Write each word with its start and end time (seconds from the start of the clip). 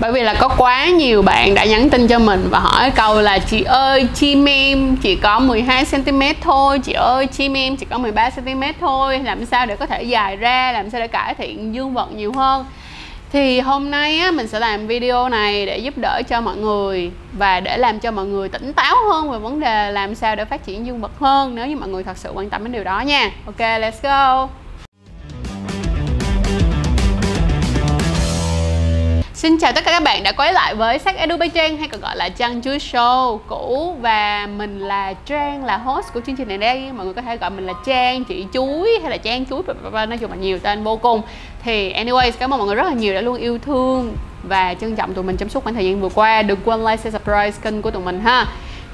bởi 0.00 0.12
vì 0.12 0.22
là 0.22 0.34
có 0.34 0.48
quá 0.48 0.86
nhiều 0.86 1.22
bạn 1.22 1.54
đã 1.54 1.64
nhắn 1.64 1.90
tin 1.90 2.08
cho 2.08 2.18
mình 2.18 2.48
và 2.50 2.58
hỏi 2.58 2.90
câu 2.90 3.20
là 3.20 3.38
chị 3.38 3.62
ơi 3.62 4.06
chim 4.14 4.44
em 4.44 4.96
chỉ 4.96 5.16
có 5.16 5.38
12 5.38 5.84
cm 5.84 6.22
thôi 6.40 6.78
chị 6.78 6.92
ơi 6.92 7.26
chim 7.26 7.56
em 7.56 7.76
chỉ 7.76 7.86
có 7.90 7.98
13 7.98 8.30
cm 8.30 8.62
thôi 8.80 9.18
làm 9.18 9.46
sao 9.46 9.66
để 9.66 9.76
có 9.76 9.86
thể 9.86 10.02
dài 10.02 10.36
ra 10.36 10.72
làm 10.72 10.90
sao 10.90 11.00
để 11.00 11.08
cải 11.08 11.34
thiện 11.34 11.74
dương 11.74 11.94
vật 11.94 12.12
nhiều 12.12 12.32
hơn? 12.32 12.64
Thì 13.32 13.60
hôm 13.60 13.90
nay 13.90 14.18
á, 14.18 14.30
mình 14.30 14.48
sẽ 14.48 14.60
làm 14.60 14.86
video 14.86 15.28
này 15.28 15.66
để 15.66 15.78
giúp 15.78 15.98
đỡ 15.98 16.22
cho 16.28 16.40
mọi 16.40 16.56
người 16.56 17.10
và 17.32 17.60
để 17.60 17.76
làm 17.76 18.00
cho 18.00 18.10
mọi 18.10 18.26
người 18.26 18.48
tỉnh 18.48 18.72
táo 18.72 18.96
hơn 19.10 19.30
về 19.30 19.38
vấn 19.38 19.60
đề 19.60 19.92
làm 19.92 20.14
sao 20.14 20.36
để 20.36 20.44
phát 20.44 20.66
triển 20.66 20.86
dương 20.86 21.00
vật 21.00 21.12
hơn 21.20 21.54
nếu 21.54 21.66
như 21.66 21.76
mọi 21.76 21.88
người 21.88 22.02
thật 22.02 22.16
sự 22.16 22.30
quan 22.34 22.50
tâm 22.50 22.64
đến 22.64 22.72
điều 22.72 22.84
đó 22.84 23.00
nha. 23.00 23.30
Ok 23.46 23.58
let's 23.58 24.02
go. 24.02 24.48
Xin 29.36 29.58
chào 29.58 29.72
tất 29.72 29.84
cả 29.84 29.90
các 29.90 30.02
bạn 30.02 30.22
đã 30.22 30.32
quay 30.32 30.52
lại 30.52 30.74
với 30.74 30.98
Sắc 30.98 31.16
Edu 31.16 31.36
Bay 31.36 31.48
Trang 31.48 31.76
hay 31.76 31.88
còn 31.88 32.00
gọi 32.00 32.16
là 32.16 32.28
Trang 32.28 32.62
Chuối 32.62 32.78
Show 32.78 33.38
cũ. 33.38 33.96
Và 34.00 34.48
mình 34.56 34.80
là 34.80 35.12
Trang 35.12 35.64
là 35.64 35.76
host 35.76 36.06
của 36.14 36.20
chương 36.26 36.36
trình 36.36 36.48
này 36.48 36.58
đây. 36.58 36.92
Mọi 36.92 37.04
người 37.04 37.14
có 37.14 37.22
thể 37.22 37.36
gọi 37.36 37.50
mình 37.50 37.66
là 37.66 37.72
Trang, 37.86 38.24
chị 38.24 38.46
Chuối 38.52 38.98
hay 39.02 39.10
là 39.10 39.16
Trang 39.16 39.46
Chuối 39.46 39.62
Nói 39.92 40.18
chung 40.20 40.30
là 40.30 40.36
nhiều 40.36 40.58
tên 40.58 40.84
vô 40.84 40.96
cùng. 40.96 41.22
Thì 41.64 41.92
anyways, 41.92 42.32
cảm 42.38 42.54
ơn 42.54 42.58
mọi 42.58 42.66
người 42.66 42.76
rất 42.76 42.86
là 42.86 42.92
nhiều 42.92 43.14
đã 43.14 43.20
luôn 43.20 43.36
yêu 43.36 43.58
thương 43.58 44.16
và 44.42 44.74
trân 44.74 44.96
trọng 44.96 45.14
tụi 45.14 45.24
mình 45.24 45.36
trong 45.36 45.48
suốt 45.48 45.64
khoảng 45.64 45.74
thời 45.74 45.84
gian 45.84 46.00
vừa 46.00 46.08
qua. 46.08 46.42
Đừng 46.42 46.58
quên 46.64 46.80
like, 46.80 46.96
share, 46.96 47.10
subscribe 47.10 47.50
kênh 47.62 47.82
của 47.82 47.90
tụi 47.90 48.02
mình 48.02 48.20
ha 48.20 48.46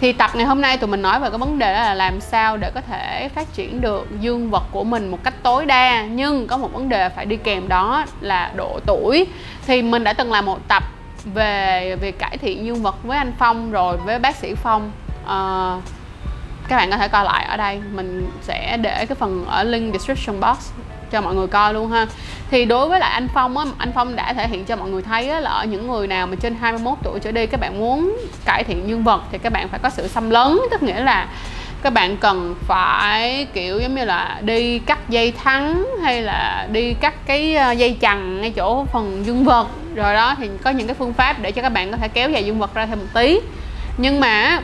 thì 0.02 0.12
tập 0.12 0.30
ngày 0.34 0.46
hôm 0.46 0.60
nay 0.60 0.76
tụi 0.76 0.90
mình 0.90 1.02
nói 1.02 1.20
về 1.20 1.30
cái 1.30 1.38
vấn 1.38 1.58
đề 1.58 1.74
đó 1.74 1.82
là 1.82 1.94
làm 1.94 2.20
sao 2.20 2.56
để 2.56 2.70
có 2.74 2.80
thể 2.80 3.28
phát 3.34 3.52
triển 3.52 3.80
được 3.80 4.08
dương 4.20 4.50
vật 4.50 4.62
của 4.70 4.84
mình 4.84 5.10
một 5.10 5.18
cách 5.24 5.34
tối 5.42 5.66
đa. 5.66 6.02
Nhưng 6.06 6.46
có 6.46 6.56
một 6.56 6.72
vấn 6.72 6.88
đề 6.88 7.08
phải 7.08 7.26
đi 7.26 7.36
kèm 7.36 7.68
đó 7.68 8.04
là 8.20 8.52
độ 8.56 8.80
tuổi. 8.86 9.26
Thì 9.66 9.82
mình 9.82 10.04
đã 10.04 10.12
từng 10.12 10.32
làm 10.32 10.46
một 10.46 10.68
tập 10.68 10.82
về 11.24 11.96
việc 12.00 12.18
cải 12.18 12.38
thiện 12.38 12.66
dương 12.66 12.82
vật 12.82 12.94
với 13.02 13.18
anh 13.18 13.32
Phong 13.38 13.72
rồi 13.72 13.96
với 13.96 14.18
bác 14.18 14.36
sĩ 14.36 14.54
Phong. 14.54 14.90
À, 15.26 15.76
các 16.68 16.76
bạn 16.76 16.90
có 16.90 16.96
thể 16.96 17.08
coi 17.08 17.24
lại 17.24 17.44
ở 17.44 17.56
đây. 17.56 17.80
Mình 17.92 18.30
sẽ 18.42 18.76
để 18.76 19.06
cái 19.06 19.16
phần 19.16 19.44
ở 19.46 19.62
link 19.62 19.92
description 19.92 20.40
box 20.40 20.70
cho 21.12 21.20
mọi 21.20 21.34
người 21.34 21.46
coi 21.46 21.74
luôn 21.74 21.90
ha. 21.90 22.06
Thì 22.50 22.64
đối 22.64 22.88
với 22.88 23.00
lại 23.00 23.10
anh 23.10 23.28
Phong 23.34 23.58
á 23.58 23.64
anh 23.78 23.92
Phong 23.94 24.16
đã 24.16 24.32
thể 24.32 24.48
hiện 24.48 24.64
cho 24.64 24.76
mọi 24.76 24.90
người 24.90 25.02
thấy 25.02 25.28
á, 25.28 25.40
là 25.40 25.50
ở 25.50 25.64
những 25.64 25.86
người 25.86 26.06
nào 26.06 26.26
mà 26.26 26.36
trên 26.40 26.54
21 26.54 26.98
tuổi 27.02 27.20
trở 27.20 27.32
đi 27.32 27.46
các 27.46 27.60
bạn 27.60 27.78
muốn 27.78 28.16
cải 28.44 28.64
thiện 28.64 28.88
dương 28.88 29.04
vật 29.04 29.22
thì 29.32 29.38
các 29.38 29.52
bạn 29.52 29.68
phải 29.68 29.80
có 29.82 29.90
sự 29.90 30.08
xâm 30.08 30.30
lấn. 30.30 30.58
Tức 30.70 30.82
nghĩa 30.82 31.00
là 31.00 31.28
các 31.82 31.92
bạn 31.92 32.16
cần 32.16 32.54
phải 32.66 33.46
kiểu 33.52 33.80
giống 33.80 33.94
như 33.94 34.04
là 34.04 34.40
đi 34.42 34.78
cắt 34.78 35.08
dây 35.08 35.32
thắng 35.32 35.86
hay 36.02 36.22
là 36.22 36.68
đi 36.72 36.94
cắt 36.94 37.14
cái 37.26 37.54
ờ, 37.54 37.72
dây 37.72 37.98
chằng 38.00 38.40
ngay 38.40 38.50
chỗ 38.50 38.84
phần 38.92 39.26
dương 39.26 39.44
vật. 39.44 39.66
Rồi 39.94 40.14
đó 40.14 40.34
thì 40.38 40.50
có 40.62 40.70
những 40.70 40.86
cái 40.86 40.94
phương 40.94 41.12
pháp 41.12 41.36
để 41.40 41.52
cho 41.52 41.62
các 41.62 41.68
bạn 41.68 41.90
có 41.90 41.96
thể 41.96 42.08
kéo 42.08 42.30
dài 42.30 42.44
dương 42.44 42.58
vật 42.58 42.74
ra 42.74 42.86
thêm 42.86 42.98
một 42.98 43.06
tí. 43.14 43.40
Nhưng 43.98 44.20
mà 44.20 44.60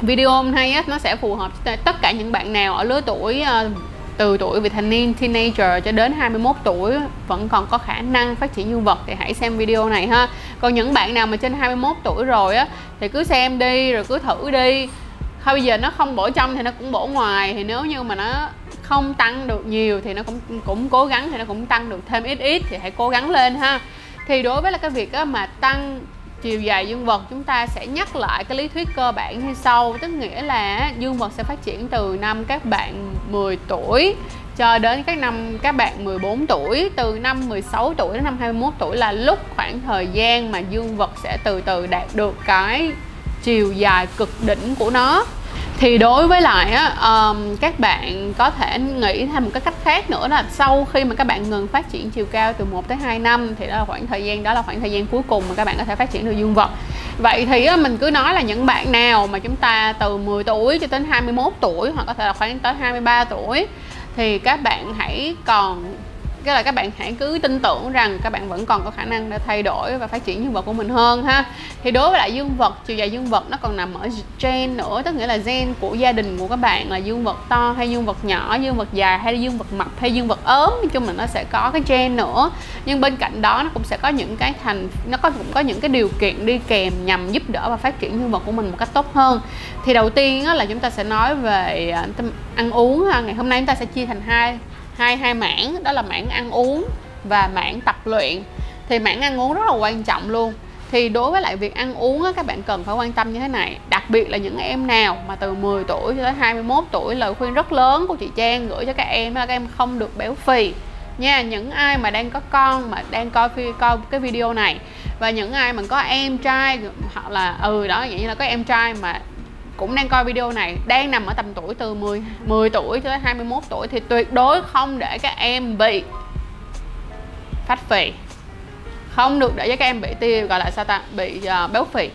video 0.00 0.30
hôm 0.30 0.54
nay 0.54 0.72
á, 0.72 0.82
nó 0.86 0.98
sẽ 0.98 1.16
phù 1.16 1.34
hợp 1.34 1.52
tất 1.84 2.02
cả 2.02 2.12
những 2.12 2.32
bạn 2.32 2.52
nào 2.52 2.76
ở 2.76 2.84
lứa 2.84 3.00
tuổi 3.06 3.40
ờ, 3.40 3.70
từ 4.16 4.36
tuổi 4.36 4.60
vị 4.60 4.68
thành 4.68 4.90
niên 4.90 5.14
teenager 5.14 5.84
cho 5.84 5.92
đến 5.92 6.12
21 6.12 6.56
tuổi 6.64 6.94
vẫn 7.28 7.48
còn 7.48 7.66
có 7.70 7.78
khả 7.78 8.00
năng 8.00 8.36
phát 8.36 8.54
triển 8.54 8.70
dương 8.70 8.84
vật 8.84 8.98
thì 9.06 9.14
hãy 9.18 9.34
xem 9.34 9.56
video 9.56 9.88
này 9.88 10.06
ha. 10.06 10.28
Còn 10.60 10.74
những 10.74 10.94
bạn 10.94 11.14
nào 11.14 11.26
mà 11.26 11.36
trên 11.36 11.52
21 11.52 11.96
tuổi 12.02 12.24
rồi 12.24 12.56
á 12.56 12.66
thì 13.00 13.08
cứ 13.08 13.24
xem 13.24 13.58
đi 13.58 13.92
rồi 13.92 14.04
cứ 14.04 14.18
thử 14.18 14.50
đi. 14.50 14.88
Thôi 15.44 15.54
bây 15.54 15.62
giờ 15.62 15.76
nó 15.76 15.90
không 15.90 16.16
bổ 16.16 16.30
trong 16.30 16.56
thì 16.56 16.62
nó 16.62 16.70
cũng 16.70 16.92
bổ 16.92 17.06
ngoài 17.06 17.54
thì 17.54 17.64
nếu 17.64 17.84
như 17.84 18.02
mà 18.02 18.14
nó 18.14 18.48
không 18.82 19.14
tăng 19.14 19.46
được 19.46 19.66
nhiều 19.66 20.00
thì 20.04 20.14
nó 20.14 20.22
cũng 20.22 20.40
cũng 20.64 20.88
cố 20.88 21.06
gắng 21.06 21.30
thì 21.32 21.38
nó 21.38 21.44
cũng 21.44 21.66
tăng 21.66 21.88
được 21.88 22.00
thêm 22.08 22.24
ít 22.24 22.38
ít 22.38 22.62
thì 22.70 22.76
hãy 22.76 22.90
cố 22.90 23.08
gắng 23.08 23.30
lên 23.30 23.54
ha. 23.54 23.80
Thì 24.28 24.42
đối 24.42 24.62
với 24.62 24.72
là 24.72 24.78
cái 24.78 24.90
việc 24.90 25.12
á, 25.12 25.24
mà 25.24 25.46
tăng 25.46 26.00
chiều 26.42 26.60
dài 26.60 26.88
dương 26.88 27.04
vật 27.04 27.22
chúng 27.30 27.44
ta 27.44 27.66
sẽ 27.66 27.86
nhắc 27.86 28.16
lại 28.16 28.44
cái 28.44 28.58
lý 28.58 28.68
thuyết 28.68 28.88
cơ 28.96 29.12
bản 29.12 29.48
như 29.48 29.54
sau. 29.54 29.96
Tức 30.00 30.08
nghĩa 30.08 30.42
là 30.42 30.92
dương 30.98 31.14
vật 31.14 31.32
sẽ 31.36 31.42
phát 31.42 31.64
triển 31.64 31.88
từ 31.88 32.18
năm 32.20 32.44
các 32.44 32.64
bạn 32.64 33.14
10 33.30 33.58
tuổi 33.68 34.14
cho 34.56 34.78
đến 34.78 35.02
các 35.02 35.18
năm, 35.18 35.58
các 35.62 35.72
bạn 35.72 36.04
14 36.04 36.46
tuổi. 36.46 36.90
Từ 36.96 37.18
năm 37.18 37.48
16 37.48 37.94
tuổi 37.94 38.14
đến 38.14 38.24
năm 38.24 38.36
21 38.40 38.74
tuổi 38.78 38.96
là 38.96 39.12
lúc 39.12 39.38
khoảng 39.56 39.80
thời 39.80 40.06
gian 40.06 40.52
mà 40.52 40.58
dương 40.58 40.96
vật 40.96 41.10
sẽ 41.22 41.38
từ 41.44 41.60
từ 41.60 41.86
đạt 41.86 42.06
được 42.14 42.34
cái 42.46 42.90
chiều 43.42 43.72
dài 43.72 44.06
cực 44.16 44.30
đỉnh 44.46 44.74
của 44.78 44.90
nó 44.90 45.24
thì 45.78 45.98
đối 45.98 46.26
với 46.26 46.40
lại 46.40 46.72
á, 46.72 46.94
um, 47.02 47.56
các 47.56 47.80
bạn 47.80 48.32
có 48.38 48.50
thể 48.50 48.78
nghĩ 48.78 49.26
thêm 49.26 49.44
một 49.44 49.50
cái 49.54 49.60
cách 49.60 49.74
khác 49.84 50.10
nữa 50.10 50.28
là 50.28 50.44
sau 50.50 50.86
khi 50.92 51.04
mà 51.04 51.14
các 51.14 51.26
bạn 51.26 51.50
ngừng 51.50 51.68
phát 51.68 51.90
triển 51.90 52.10
chiều 52.10 52.26
cao 52.26 52.52
từ 52.52 52.64
1 52.64 52.88
tới 52.88 52.96
2 52.96 53.18
năm 53.18 53.54
thì 53.58 53.66
đó 53.66 53.76
là 53.76 53.84
khoảng 53.84 54.06
thời 54.06 54.24
gian 54.24 54.42
đó 54.42 54.54
là 54.54 54.62
khoảng 54.62 54.80
thời 54.80 54.92
gian 54.92 55.06
cuối 55.06 55.22
cùng 55.26 55.44
mà 55.48 55.54
các 55.54 55.64
bạn 55.64 55.74
có 55.78 55.84
thể 55.84 55.96
phát 55.96 56.10
triển 56.10 56.24
được 56.24 56.32
dương 56.32 56.54
vật. 56.54 56.70
Vậy 57.18 57.46
thì 57.46 57.64
á, 57.64 57.76
mình 57.76 57.96
cứ 57.96 58.10
nói 58.10 58.34
là 58.34 58.42
những 58.42 58.66
bạn 58.66 58.92
nào 58.92 59.26
mà 59.26 59.38
chúng 59.38 59.56
ta 59.56 59.92
từ 59.92 60.16
10 60.16 60.44
tuổi 60.44 60.78
cho 60.78 60.86
đến 60.90 61.04
21 61.04 61.52
tuổi 61.60 61.90
hoặc 61.90 62.04
có 62.06 62.14
thể 62.14 62.26
là 62.26 62.32
khoảng 62.32 62.58
tới 62.58 62.74
23 62.74 63.24
tuổi 63.24 63.66
thì 64.16 64.38
các 64.38 64.62
bạn 64.62 64.94
hãy 64.98 65.34
còn 65.44 65.94
cái 66.46 66.54
là 66.54 66.62
các 66.62 66.74
bạn 66.74 66.90
hãy 66.98 67.14
cứ 67.18 67.38
tin 67.42 67.60
tưởng 67.60 67.92
rằng 67.92 68.18
các 68.22 68.30
bạn 68.30 68.48
vẫn 68.48 68.66
còn 68.66 68.84
có 68.84 68.90
khả 68.90 69.04
năng 69.04 69.30
để 69.30 69.38
thay 69.46 69.62
đổi 69.62 69.98
và 69.98 70.06
phát 70.06 70.24
triển 70.24 70.44
dương 70.44 70.52
vật 70.52 70.62
của 70.62 70.72
mình 70.72 70.88
hơn 70.88 71.24
ha. 71.24 71.44
Thì 71.82 71.90
đối 71.90 72.10
với 72.10 72.18
lại 72.18 72.34
dương 72.34 72.56
vật 72.56 72.74
chiều 72.86 72.96
dài 72.96 73.10
dương 73.10 73.26
vật 73.26 73.44
nó 73.50 73.56
còn 73.62 73.76
nằm 73.76 73.94
ở 73.94 74.08
gen 74.40 74.76
nữa, 74.76 75.02
tức 75.04 75.14
nghĩa 75.14 75.26
là 75.26 75.36
gen 75.36 75.74
của 75.80 75.94
gia 75.94 76.12
đình 76.12 76.38
của 76.38 76.48
các 76.48 76.56
bạn 76.56 76.90
là 76.90 76.96
dương 76.96 77.24
vật 77.24 77.36
to 77.48 77.74
hay 77.76 77.90
dương 77.90 78.04
vật 78.04 78.24
nhỏ, 78.24 78.54
dương 78.54 78.76
vật 78.76 78.88
dài 78.92 79.18
hay 79.18 79.40
dương 79.40 79.58
vật 79.58 79.72
mập 79.72 80.00
hay 80.00 80.14
dương 80.14 80.28
vật 80.28 80.38
ốm, 80.44 80.70
nói 80.70 80.88
chung 80.92 81.06
là 81.06 81.12
nó 81.12 81.26
sẽ 81.26 81.44
có 81.44 81.70
cái 81.72 81.82
gen 81.88 82.16
nữa. 82.16 82.50
Nhưng 82.84 83.00
bên 83.00 83.16
cạnh 83.16 83.42
đó 83.42 83.62
nó 83.62 83.70
cũng 83.74 83.84
sẽ 83.84 83.96
có 83.96 84.08
những 84.08 84.36
cái 84.36 84.54
thành, 84.64 84.88
nó 85.06 85.16
có, 85.16 85.30
cũng 85.30 85.52
có 85.54 85.60
những 85.60 85.80
cái 85.80 85.88
điều 85.88 86.08
kiện 86.18 86.46
đi 86.46 86.58
kèm 86.68 86.92
nhằm 87.04 87.32
giúp 87.32 87.42
đỡ 87.48 87.70
và 87.70 87.76
phát 87.76 88.00
triển 88.00 88.10
dương 88.12 88.30
vật 88.30 88.42
của 88.46 88.52
mình 88.52 88.70
một 88.70 88.76
cách 88.78 88.88
tốt 88.92 89.14
hơn. 89.14 89.40
Thì 89.84 89.94
đầu 89.94 90.10
tiên 90.10 90.46
là 90.46 90.64
chúng 90.64 90.78
ta 90.78 90.90
sẽ 90.90 91.04
nói 91.04 91.34
về 91.34 91.90
à, 91.90 92.06
ăn 92.56 92.70
uống 92.70 93.08
ngày 93.24 93.34
hôm 93.34 93.48
nay 93.48 93.60
chúng 93.60 93.66
ta 93.66 93.74
sẽ 93.74 93.86
chia 93.86 94.06
thành 94.06 94.20
hai 94.26 94.58
hai 94.96 95.16
hai 95.16 95.34
mảng 95.34 95.82
đó 95.82 95.92
là 95.92 96.02
mảng 96.02 96.28
ăn 96.28 96.50
uống 96.50 96.84
và 97.24 97.50
mảng 97.54 97.80
tập 97.80 97.96
luyện. 98.04 98.42
Thì 98.88 98.98
mảng 98.98 99.20
ăn 99.20 99.40
uống 99.40 99.54
rất 99.54 99.62
là 99.66 99.72
quan 99.72 100.02
trọng 100.02 100.30
luôn. 100.30 100.52
Thì 100.90 101.08
đối 101.08 101.30
với 101.30 101.40
lại 101.40 101.56
việc 101.56 101.74
ăn 101.74 101.94
uống 101.94 102.22
á, 102.22 102.32
các 102.32 102.46
bạn 102.46 102.62
cần 102.62 102.84
phải 102.84 102.94
quan 102.94 103.12
tâm 103.12 103.32
như 103.32 103.40
thế 103.40 103.48
này. 103.48 103.78
Đặc 103.88 104.10
biệt 104.10 104.30
là 104.30 104.38
những 104.38 104.58
em 104.58 104.86
nào 104.86 105.18
mà 105.28 105.36
từ 105.36 105.54
10 105.54 105.84
tuổi 105.84 106.14
cho 106.16 106.22
tới 106.22 106.32
21 106.32 106.84
tuổi 106.90 107.14
lời 107.14 107.34
khuyên 107.34 107.54
rất 107.54 107.72
lớn 107.72 108.06
của 108.08 108.16
chị 108.16 108.28
Trang 108.36 108.68
gửi 108.68 108.86
cho 108.86 108.92
các 108.92 109.06
em 109.10 109.34
là 109.34 109.46
các 109.46 109.54
em 109.54 109.66
không 109.76 109.98
được 109.98 110.16
béo 110.16 110.34
phì. 110.34 110.72
Nha 111.18 111.42
những 111.42 111.70
ai 111.70 111.98
mà 111.98 112.10
đang 112.10 112.30
có 112.30 112.40
con 112.50 112.90
mà 112.90 113.02
đang 113.10 113.30
coi 113.30 113.48
coi 113.78 113.96
cái 114.10 114.20
video 114.20 114.52
này 114.52 114.78
và 115.18 115.30
những 115.30 115.52
ai 115.52 115.72
mà 115.72 115.82
có 115.88 115.98
em 115.98 116.38
trai 116.38 116.78
hoặc 117.14 117.30
là 117.30 117.56
ừ 117.62 117.86
đó 117.86 118.00
vậy 118.00 118.20
như 118.20 118.28
là 118.28 118.34
có 118.34 118.44
em 118.44 118.64
trai 118.64 118.94
mà 118.94 119.20
cũng 119.76 119.94
đang 119.94 120.08
coi 120.08 120.24
video 120.24 120.52
này 120.52 120.76
đang 120.86 121.10
nằm 121.10 121.26
ở 121.26 121.34
tầm 121.34 121.46
tuổi 121.54 121.74
từ 121.74 121.94
10 121.94 122.22
10 122.46 122.70
tuổi 122.70 123.00
tới 123.00 123.18
21 123.18 123.62
tuổi 123.68 123.88
thì 123.88 124.00
tuyệt 124.00 124.32
đối 124.32 124.62
không 124.62 124.98
để 124.98 125.18
các 125.22 125.34
em 125.36 125.78
bị 125.78 126.02
phát 127.66 127.78
phì. 127.88 128.12
Không 129.10 129.38
được 129.38 129.56
để 129.56 129.68
cho 129.68 129.76
các 129.76 129.84
em 129.84 130.00
bị 130.00 130.08
tiêu 130.20 130.46
gọi 130.46 130.58
là 130.58 130.70
sao 130.70 130.84
ta 130.84 131.02
bị 131.16 131.40
uh, 131.64 131.72
béo 131.72 131.84
phì. 131.84 132.10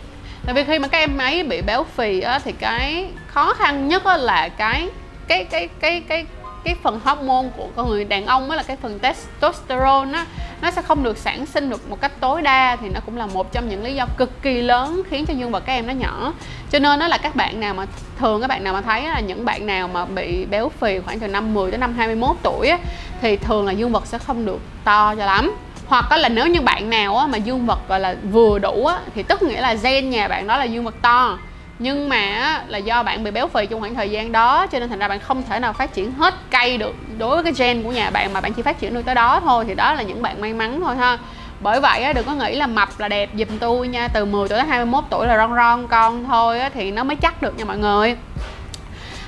Tại 0.46 0.56
vì 0.56 0.64
khi 0.64 0.80
mà 0.80 0.88
các 0.88 0.98
em 0.98 1.18
ấy 1.18 1.44
bị 1.44 1.62
béo 1.62 1.84
phì 1.84 2.22
á, 2.22 2.40
thì 2.40 2.52
cái 2.52 3.08
khó 3.28 3.54
khăn 3.54 3.88
nhất 3.88 4.06
là 4.06 4.50
cái 4.50 4.90
cái 5.28 5.46
cái 5.46 5.68
cái 5.80 6.02
cái 6.08 6.26
cái 6.64 6.76
phần 6.84 7.00
hormone 7.04 7.48
của 7.58 7.68
con 7.76 7.90
người 7.90 8.06
đàn 8.06 8.26
ông 8.26 8.50
đó 8.50 8.56
là 8.56 8.64
cái 8.64 8.78
phần 8.82 9.00
testosterone 9.00 10.14
á 10.14 10.26
nó 10.62 10.72
sẽ 10.72 10.82
không 10.82 11.04
được 11.04 11.18
sản 11.18 11.46
sinh 11.46 11.70
được 11.70 11.90
một 11.90 12.02
cách 12.02 12.12
tối 12.20 12.42
đa 12.42 12.76
thì 12.76 12.90
nó 12.90 13.00
cũng 13.06 13.18
là 13.18 13.26
một 13.26 13.52
trong 13.52 13.70
những 13.70 13.84
lý 13.84 13.96
do 13.96 14.06
cực 14.18 14.42
kỳ 14.42 14.62
lớn 14.62 15.02
khiến 15.10 15.26
cho 15.26 15.34
dương 15.34 15.52
vật 15.52 15.64
các 15.66 15.74
em 15.74 15.88
nó 15.88 15.94
nhỏ. 15.94 16.34
Cho 16.72 16.80
nên 16.80 17.00
nó 17.00 17.08
là 17.08 17.18
các 17.18 17.36
bạn 17.36 17.60
nào 17.60 17.74
mà 17.74 17.86
thường 18.20 18.42
các 18.42 18.48
bạn 18.48 18.64
nào 18.64 18.74
mà 18.74 18.82
thấy 18.82 19.04
là 19.04 19.20
những 19.20 19.46
bạn 19.46 19.66
nào 19.66 19.88
mà 19.88 20.06
bị 20.06 20.46
béo 20.46 20.72
phì 20.80 21.00
khoảng 21.00 21.20
từ 21.20 21.28
năm 21.28 21.54
10 21.54 21.72
đến 21.72 21.80
năm 21.80 21.94
21 21.98 22.36
tuổi 22.44 22.68
á, 22.68 22.78
thì 23.22 23.38
thường 23.38 23.66
là 23.66 23.72
dương 23.72 23.92
vật 23.92 24.08
sẽ 24.08 24.18
không 24.18 24.46
được 24.46 24.60
to 24.84 25.16
cho 25.16 25.26
lắm. 25.26 25.52
Hoặc 25.88 26.12
là 26.12 26.30
nếu 26.30 26.48
như 26.48 26.62
bạn 26.62 26.90
nào 26.90 27.18
á, 27.18 27.28
mà 27.28 27.38
dương 27.38 27.66
vật 27.66 27.80
gọi 27.90 28.00
là 28.00 28.16
vừa 28.32 28.60
đủ 28.60 28.86
á, 28.86 29.00
thì 29.16 29.24
tức 29.24 29.44
nghĩa 29.44 29.62
là 29.62 29.74
gen 29.74 30.10
nhà 30.10 30.28
bạn 30.28 30.48
đó 30.48 30.58
là 30.58 30.64
dương 30.64 30.84
vật 30.84 30.96
to 31.02 31.38
nhưng 31.84 32.10
mà 32.10 32.62
là 32.68 32.78
do 32.78 33.04
bạn 33.04 33.24
bị 33.24 33.32
béo 33.32 33.48
phì 33.48 33.66
trong 33.66 33.80
khoảng 33.80 33.96
thời 33.96 34.12
gian 34.12 34.32
đó, 34.32 34.68
cho 34.68 34.80
nên 34.80 34.90
thành 34.90 35.00
ra 35.00 35.08
bạn 35.08 35.20
không 35.20 35.44
thể 35.44 35.60
nào 35.60 35.74
phát 35.74 35.94
triển 35.94 36.12
hết 36.12 36.34
cây 36.52 36.78
được 36.78 36.96
đối 37.18 37.36
với 37.36 37.44
cái 37.44 37.54
gen 37.58 37.84
của 37.84 37.92
nhà 37.92 38.10
bạn 38.10 38.34
mà 38.34 38.42
bạn 38.42 38.54
chỉ 38.54 38.62
phát 38.62 38.80
triển 38.80 38.94
được 38.94 39.06
tới 39.06 39.16
đó 39.16 39.40
thôi, 39.40 39.66
thì 39.68 39.76
đó 39.76 39.94
là 39.94 40.02
những 40.02 40.22
bạn 40.22 40.42
may 40.42 40.54
mắn 40.54 40.82
thôi 40.86 40.96
ha. 40.96 41.18
Bởi 41.60 41.80
vậy 41.80 42.14
đừng 42.14 42.26
có 42.26 42.34
nghĩ 42.34 42.56
là 42.56 42.68
mập 42.68 42.90
là 43.00 43.08
đẹp 43.08 43.30
giùm 43.38 43.58
tôi 43.60 43.88
nha, 43.88 44.08
từ 44.08 44.26
10 44.26 44.50
tuổi 44.50 44.58
tới 44.58 44.68
21 44.68 45.04
tuổi 45.10 45.28
là 45.28 45.38
ron 45.38 45.56
ron 45.56 45.88
con 45.88 46.26
thôi 46.26 46.62
thì 46.74 46.92
nó 46.92 47.04
mới 47.04 47.16
chắc 47.16 47.42
được 47.42 47.58
nha 47.58 47.66
mọi 47.66 47.78
người. 47.78 48.16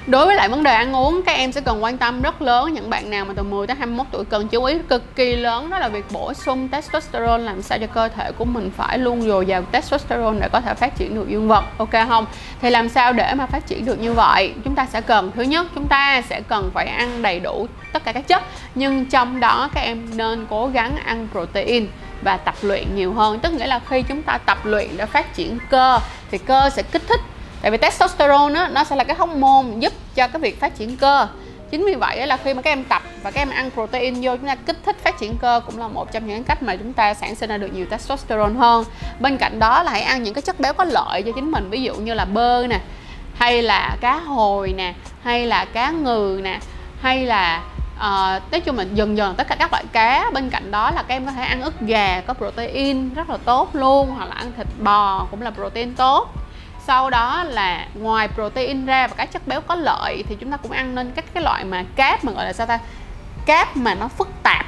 Đối 0.07 0.25
với 0.25 0.35
lại 0.35 0.49
vấn 0.49 0.63
đề 0.63 0.73
ăn 0.73 0.95
uống, 0.95 1.21
các 1.25 1.31
em 1.31 1.51
sẽ 1.51 1.61
cần 1.61 1.83
quan 1.83 1.97
tâm 1.97 2.21
rất 2.21 2.41
lớn 2.41 2.73
những 2.73 2.89
bạn 2.89 3.09
nào 3.09 3.25
mà 3.25 3.33
từ 3.37 3.43
10 3.43 3.67
tới 3.67 3.75
21 3.75 4.07
tuổi 4.11 4.25
cần 4.25 4.47
chú 4.47 4.63
ý 4.63 4.77
cực 4.89 5.15
kỳ 5.15 5.35
lớn 5.35 5.69
đó 5.69 5.79
là 5.79 5.87
việc 5.87 6.05
bổ 6.11 6.33
sung 6.33 6.69
testosterone 6.69 7.43
làm 7.43 7.61
sao 7.61 7.77
cho 7.79 7.87
cơ 7.87 8.07
thể 8.07 8.31
của 8.31 8.45
mình 8.45 8.71
phải 8.77 8.97
luôn 8.97 9.21
dồi 9.21 9.45
dào 9.45 9.61
testosterone 9.61 10.39
để 10.39 10.49
có 10.51 10.61
thể 10.61 10.73
phát 10.73 10.95
triển 10.95 11.15
được 11.15 11.29
dương 11.29 11.47
vật, 11.47 11.63
ok 11.77 11.89
không? 12.07 12.25
Thì 12.61 12.69
làm 12.69 12.89
sao 12.89 13.13
để 13.13 13.33
mà 13.33 13.45
phát 13.45 13.67
triển 13.67 13.85
được 13.85 13.99
như 13.99 14.13
vậy? 14.13 14.53
Chúng 14.63 14.75
ta 14.75 14.85
sẽ 14.85 15.01
cần 15.01 15.31
thứ 15.35 15.41
nhất 15.41 15.67
chúng 15.75 15.87
ta 15.87 16.21
sẽ 16.21 16.41
cần 16.41 16.71
phải 16.73 16.87
ăn 16.87 17.21
đầy 17.21 17.39
đủ 17.39 17.67
tất 17.93 18.03
cả 18.03 18.11
các 18.11 18.27
chất 18.27 18.41
nhưng 18.75 19.05
trong 19.05 19.39
đó 19.39 19.69
các 19.73 19.81
em 19.81 20.17
nên 20.17 20.45
cố 20.49 20.67
gắng 20.67 20.95
ăn 21.05 21.27
protein 21.31 21.87
và 22.21 22.37
tập 22.37 22.55
luyện 22.61 22.95
nhiều 22.95 23.13
hơn 23.13 23.39
tức 23.39 23.53
nghĩa 23.53 23.67
là 23.67 23.79
khi 23.89 24.01
chúng 24.01 24.21
ta 24.21 24.37
tập 24.37 24.57
luyện 24.65 24.87
để 24.97 25.05
phát 25.05 25.33
triển 25.33 25.57
cơ 25.69 25.99
thì 26.31 26.37
cơ 26.37 26.69
sẽ 26.69 26.83
kích 26.83 27.01
thích 27.07 27.19
tại 27.63 27.71
vì 27.71 27.77
testosterone 27.77 28.53
đó, 28.53 28.67
nó 28.67 28.83
sẽ 28.83 28.95
là 28.95 29.03
cái 29.03 29.15
hormone 29.15 29.65
giúp 29.79 29.93
cho 30.15 30.27
cái 30.27 30.41
việc 30.41 30.59
phát 30.59 30.75
triển 30.75 30.97
cơ. 30.97 31.27
Chính 31.71 31.85
vì 31.85 31.95
vậy 31.95 32.27
là 32.27 32.37
khi 32.37 32.53
mà 32.53 32.61
các 32.61 32.71
em 32.71 32.83
tập 32.83 33.01
và 33.21 33.31
các 33.31 33.41
em 33.41 33.49
ăn 33.49 33.69
protein 33.71 34.15
vô 34.21 34.35
chúng 34.37 34.47
ta 34.47 34.55
kích 34.55 34.77
thích 34.85 34.95
phát 35.03 35.19
triển 35.19 35.37
cơ 35.37 35.61
cũng 35.65 35.77
là 35.79 35.87
một 35.87 36.11
trong 36.11 36.27
những 36.27 36.43
cách 36.43 36.63
mà 36.63 36.75
chúng 36.75 36.93
ta 36.93 37.13
sản 37.13 37.35
sinh 37.35 37.49
ra 37.49 37.57
được 37.57 37.73
nhiều 37.73 37.85
testosterone 37.85 38.53
hơn. 38.53 38.85
Bên 39.19 39.37
cạnh 39.37 39.59
đó 39.59 39.83
là 39.83 39.91
hãy 39.91 40.01
ăn 40.01 40.23
những 40.23 40.33
cái 40.33 40.41
chất 40.41 40.59
béo 40.59 40.73
có 40.73 40.83
lợi 40.83 41.21
cho 41.21 41.31
chính 41.35 41.51
mình 41.51 41.69
ví 41.69 41.81
dụ 41.81 41.95
như 41.95 42.13
là 42.13 42.25
bơ 42.25 42.67
nè 42.67 42.79
hay 43.35 43.61
là 43.61 43.97
cá 44.01 44.15
hồi 44.15 44.73
nè 44.77 44.93
hay 45.23 45.45
là 45.45 45.65
cá 45.65 45.91
ngừ 45.91 46.39
nè 46.43 46.59
hay 47.01 47.25
là 47.25 47.63
uh, 47.95 48.51
nói 48.51 48.61
chung 48.65 48.77
là 48.77 48.85
dần 48.93 49.17
dần 49.17 49.35
tất 49.35 49.47
cả 49.47 49.55
các 49.55 49.71
loại 49.71 49.83
cá. 49.91 50.31
Bên 50.33 50.49
cạnh 50.49 50.71
đó 50.71 50.91
là 50.91 51.03
các 51.07 51.15
em 51.15 51.25
có 51.25 51.31
thể 51.31 51.43
ăn 51.43 51.61
ức 51.61 51.73
gà 51.81 52.21
có 52.27 52.33
protein 52.33 53.13
rất 53.13 53.29
là 53.29 53.37
tốt 53.45 53.75
luôn 53.75 54.09
hoặc 54.09 54.29
là 54.29 54.35
ăn 54.35 54.51
thịt 54.57 54.67
bò 54.79 55.27
cũng 55.31 55.41
là 55.41 55.51
protein 55.51 55.93
tốt 55.93 56.29
sau 56.87 57.09
đó 57.09 57.43
là 57.43 57.87
ngoài 57.93 58.27
protein 58.27 58.85
ra 58.85 59.07
và 59.07 59.15
các 59.15 59.31
chất 59.31 59.47
béo 59.47 59.61
có 59.61 59.75
lợi 59.75 60.23
thì 60.29 60.37
chúng 60.39 60.51
ta 60.51 60.57
cũng 60.57 60.71
ăn 60.71 60.95
nên 60.95 61.11
các 61.15 61.25
cái 61.33 61.43
loại 61.43 61.65
mà 61.65 61.83
cáp 61.95 62.23
mà 62.23 62.31
gọi 62.31 62.45
là 62.45 62.53
sao 62.53 62.67
ta? 62.67 62.79
Cáp 63.45 63.77
mà 63.77 63.95
nó 63.95 64.07
phức 64.07 64.29
tạp. 64.43 64.65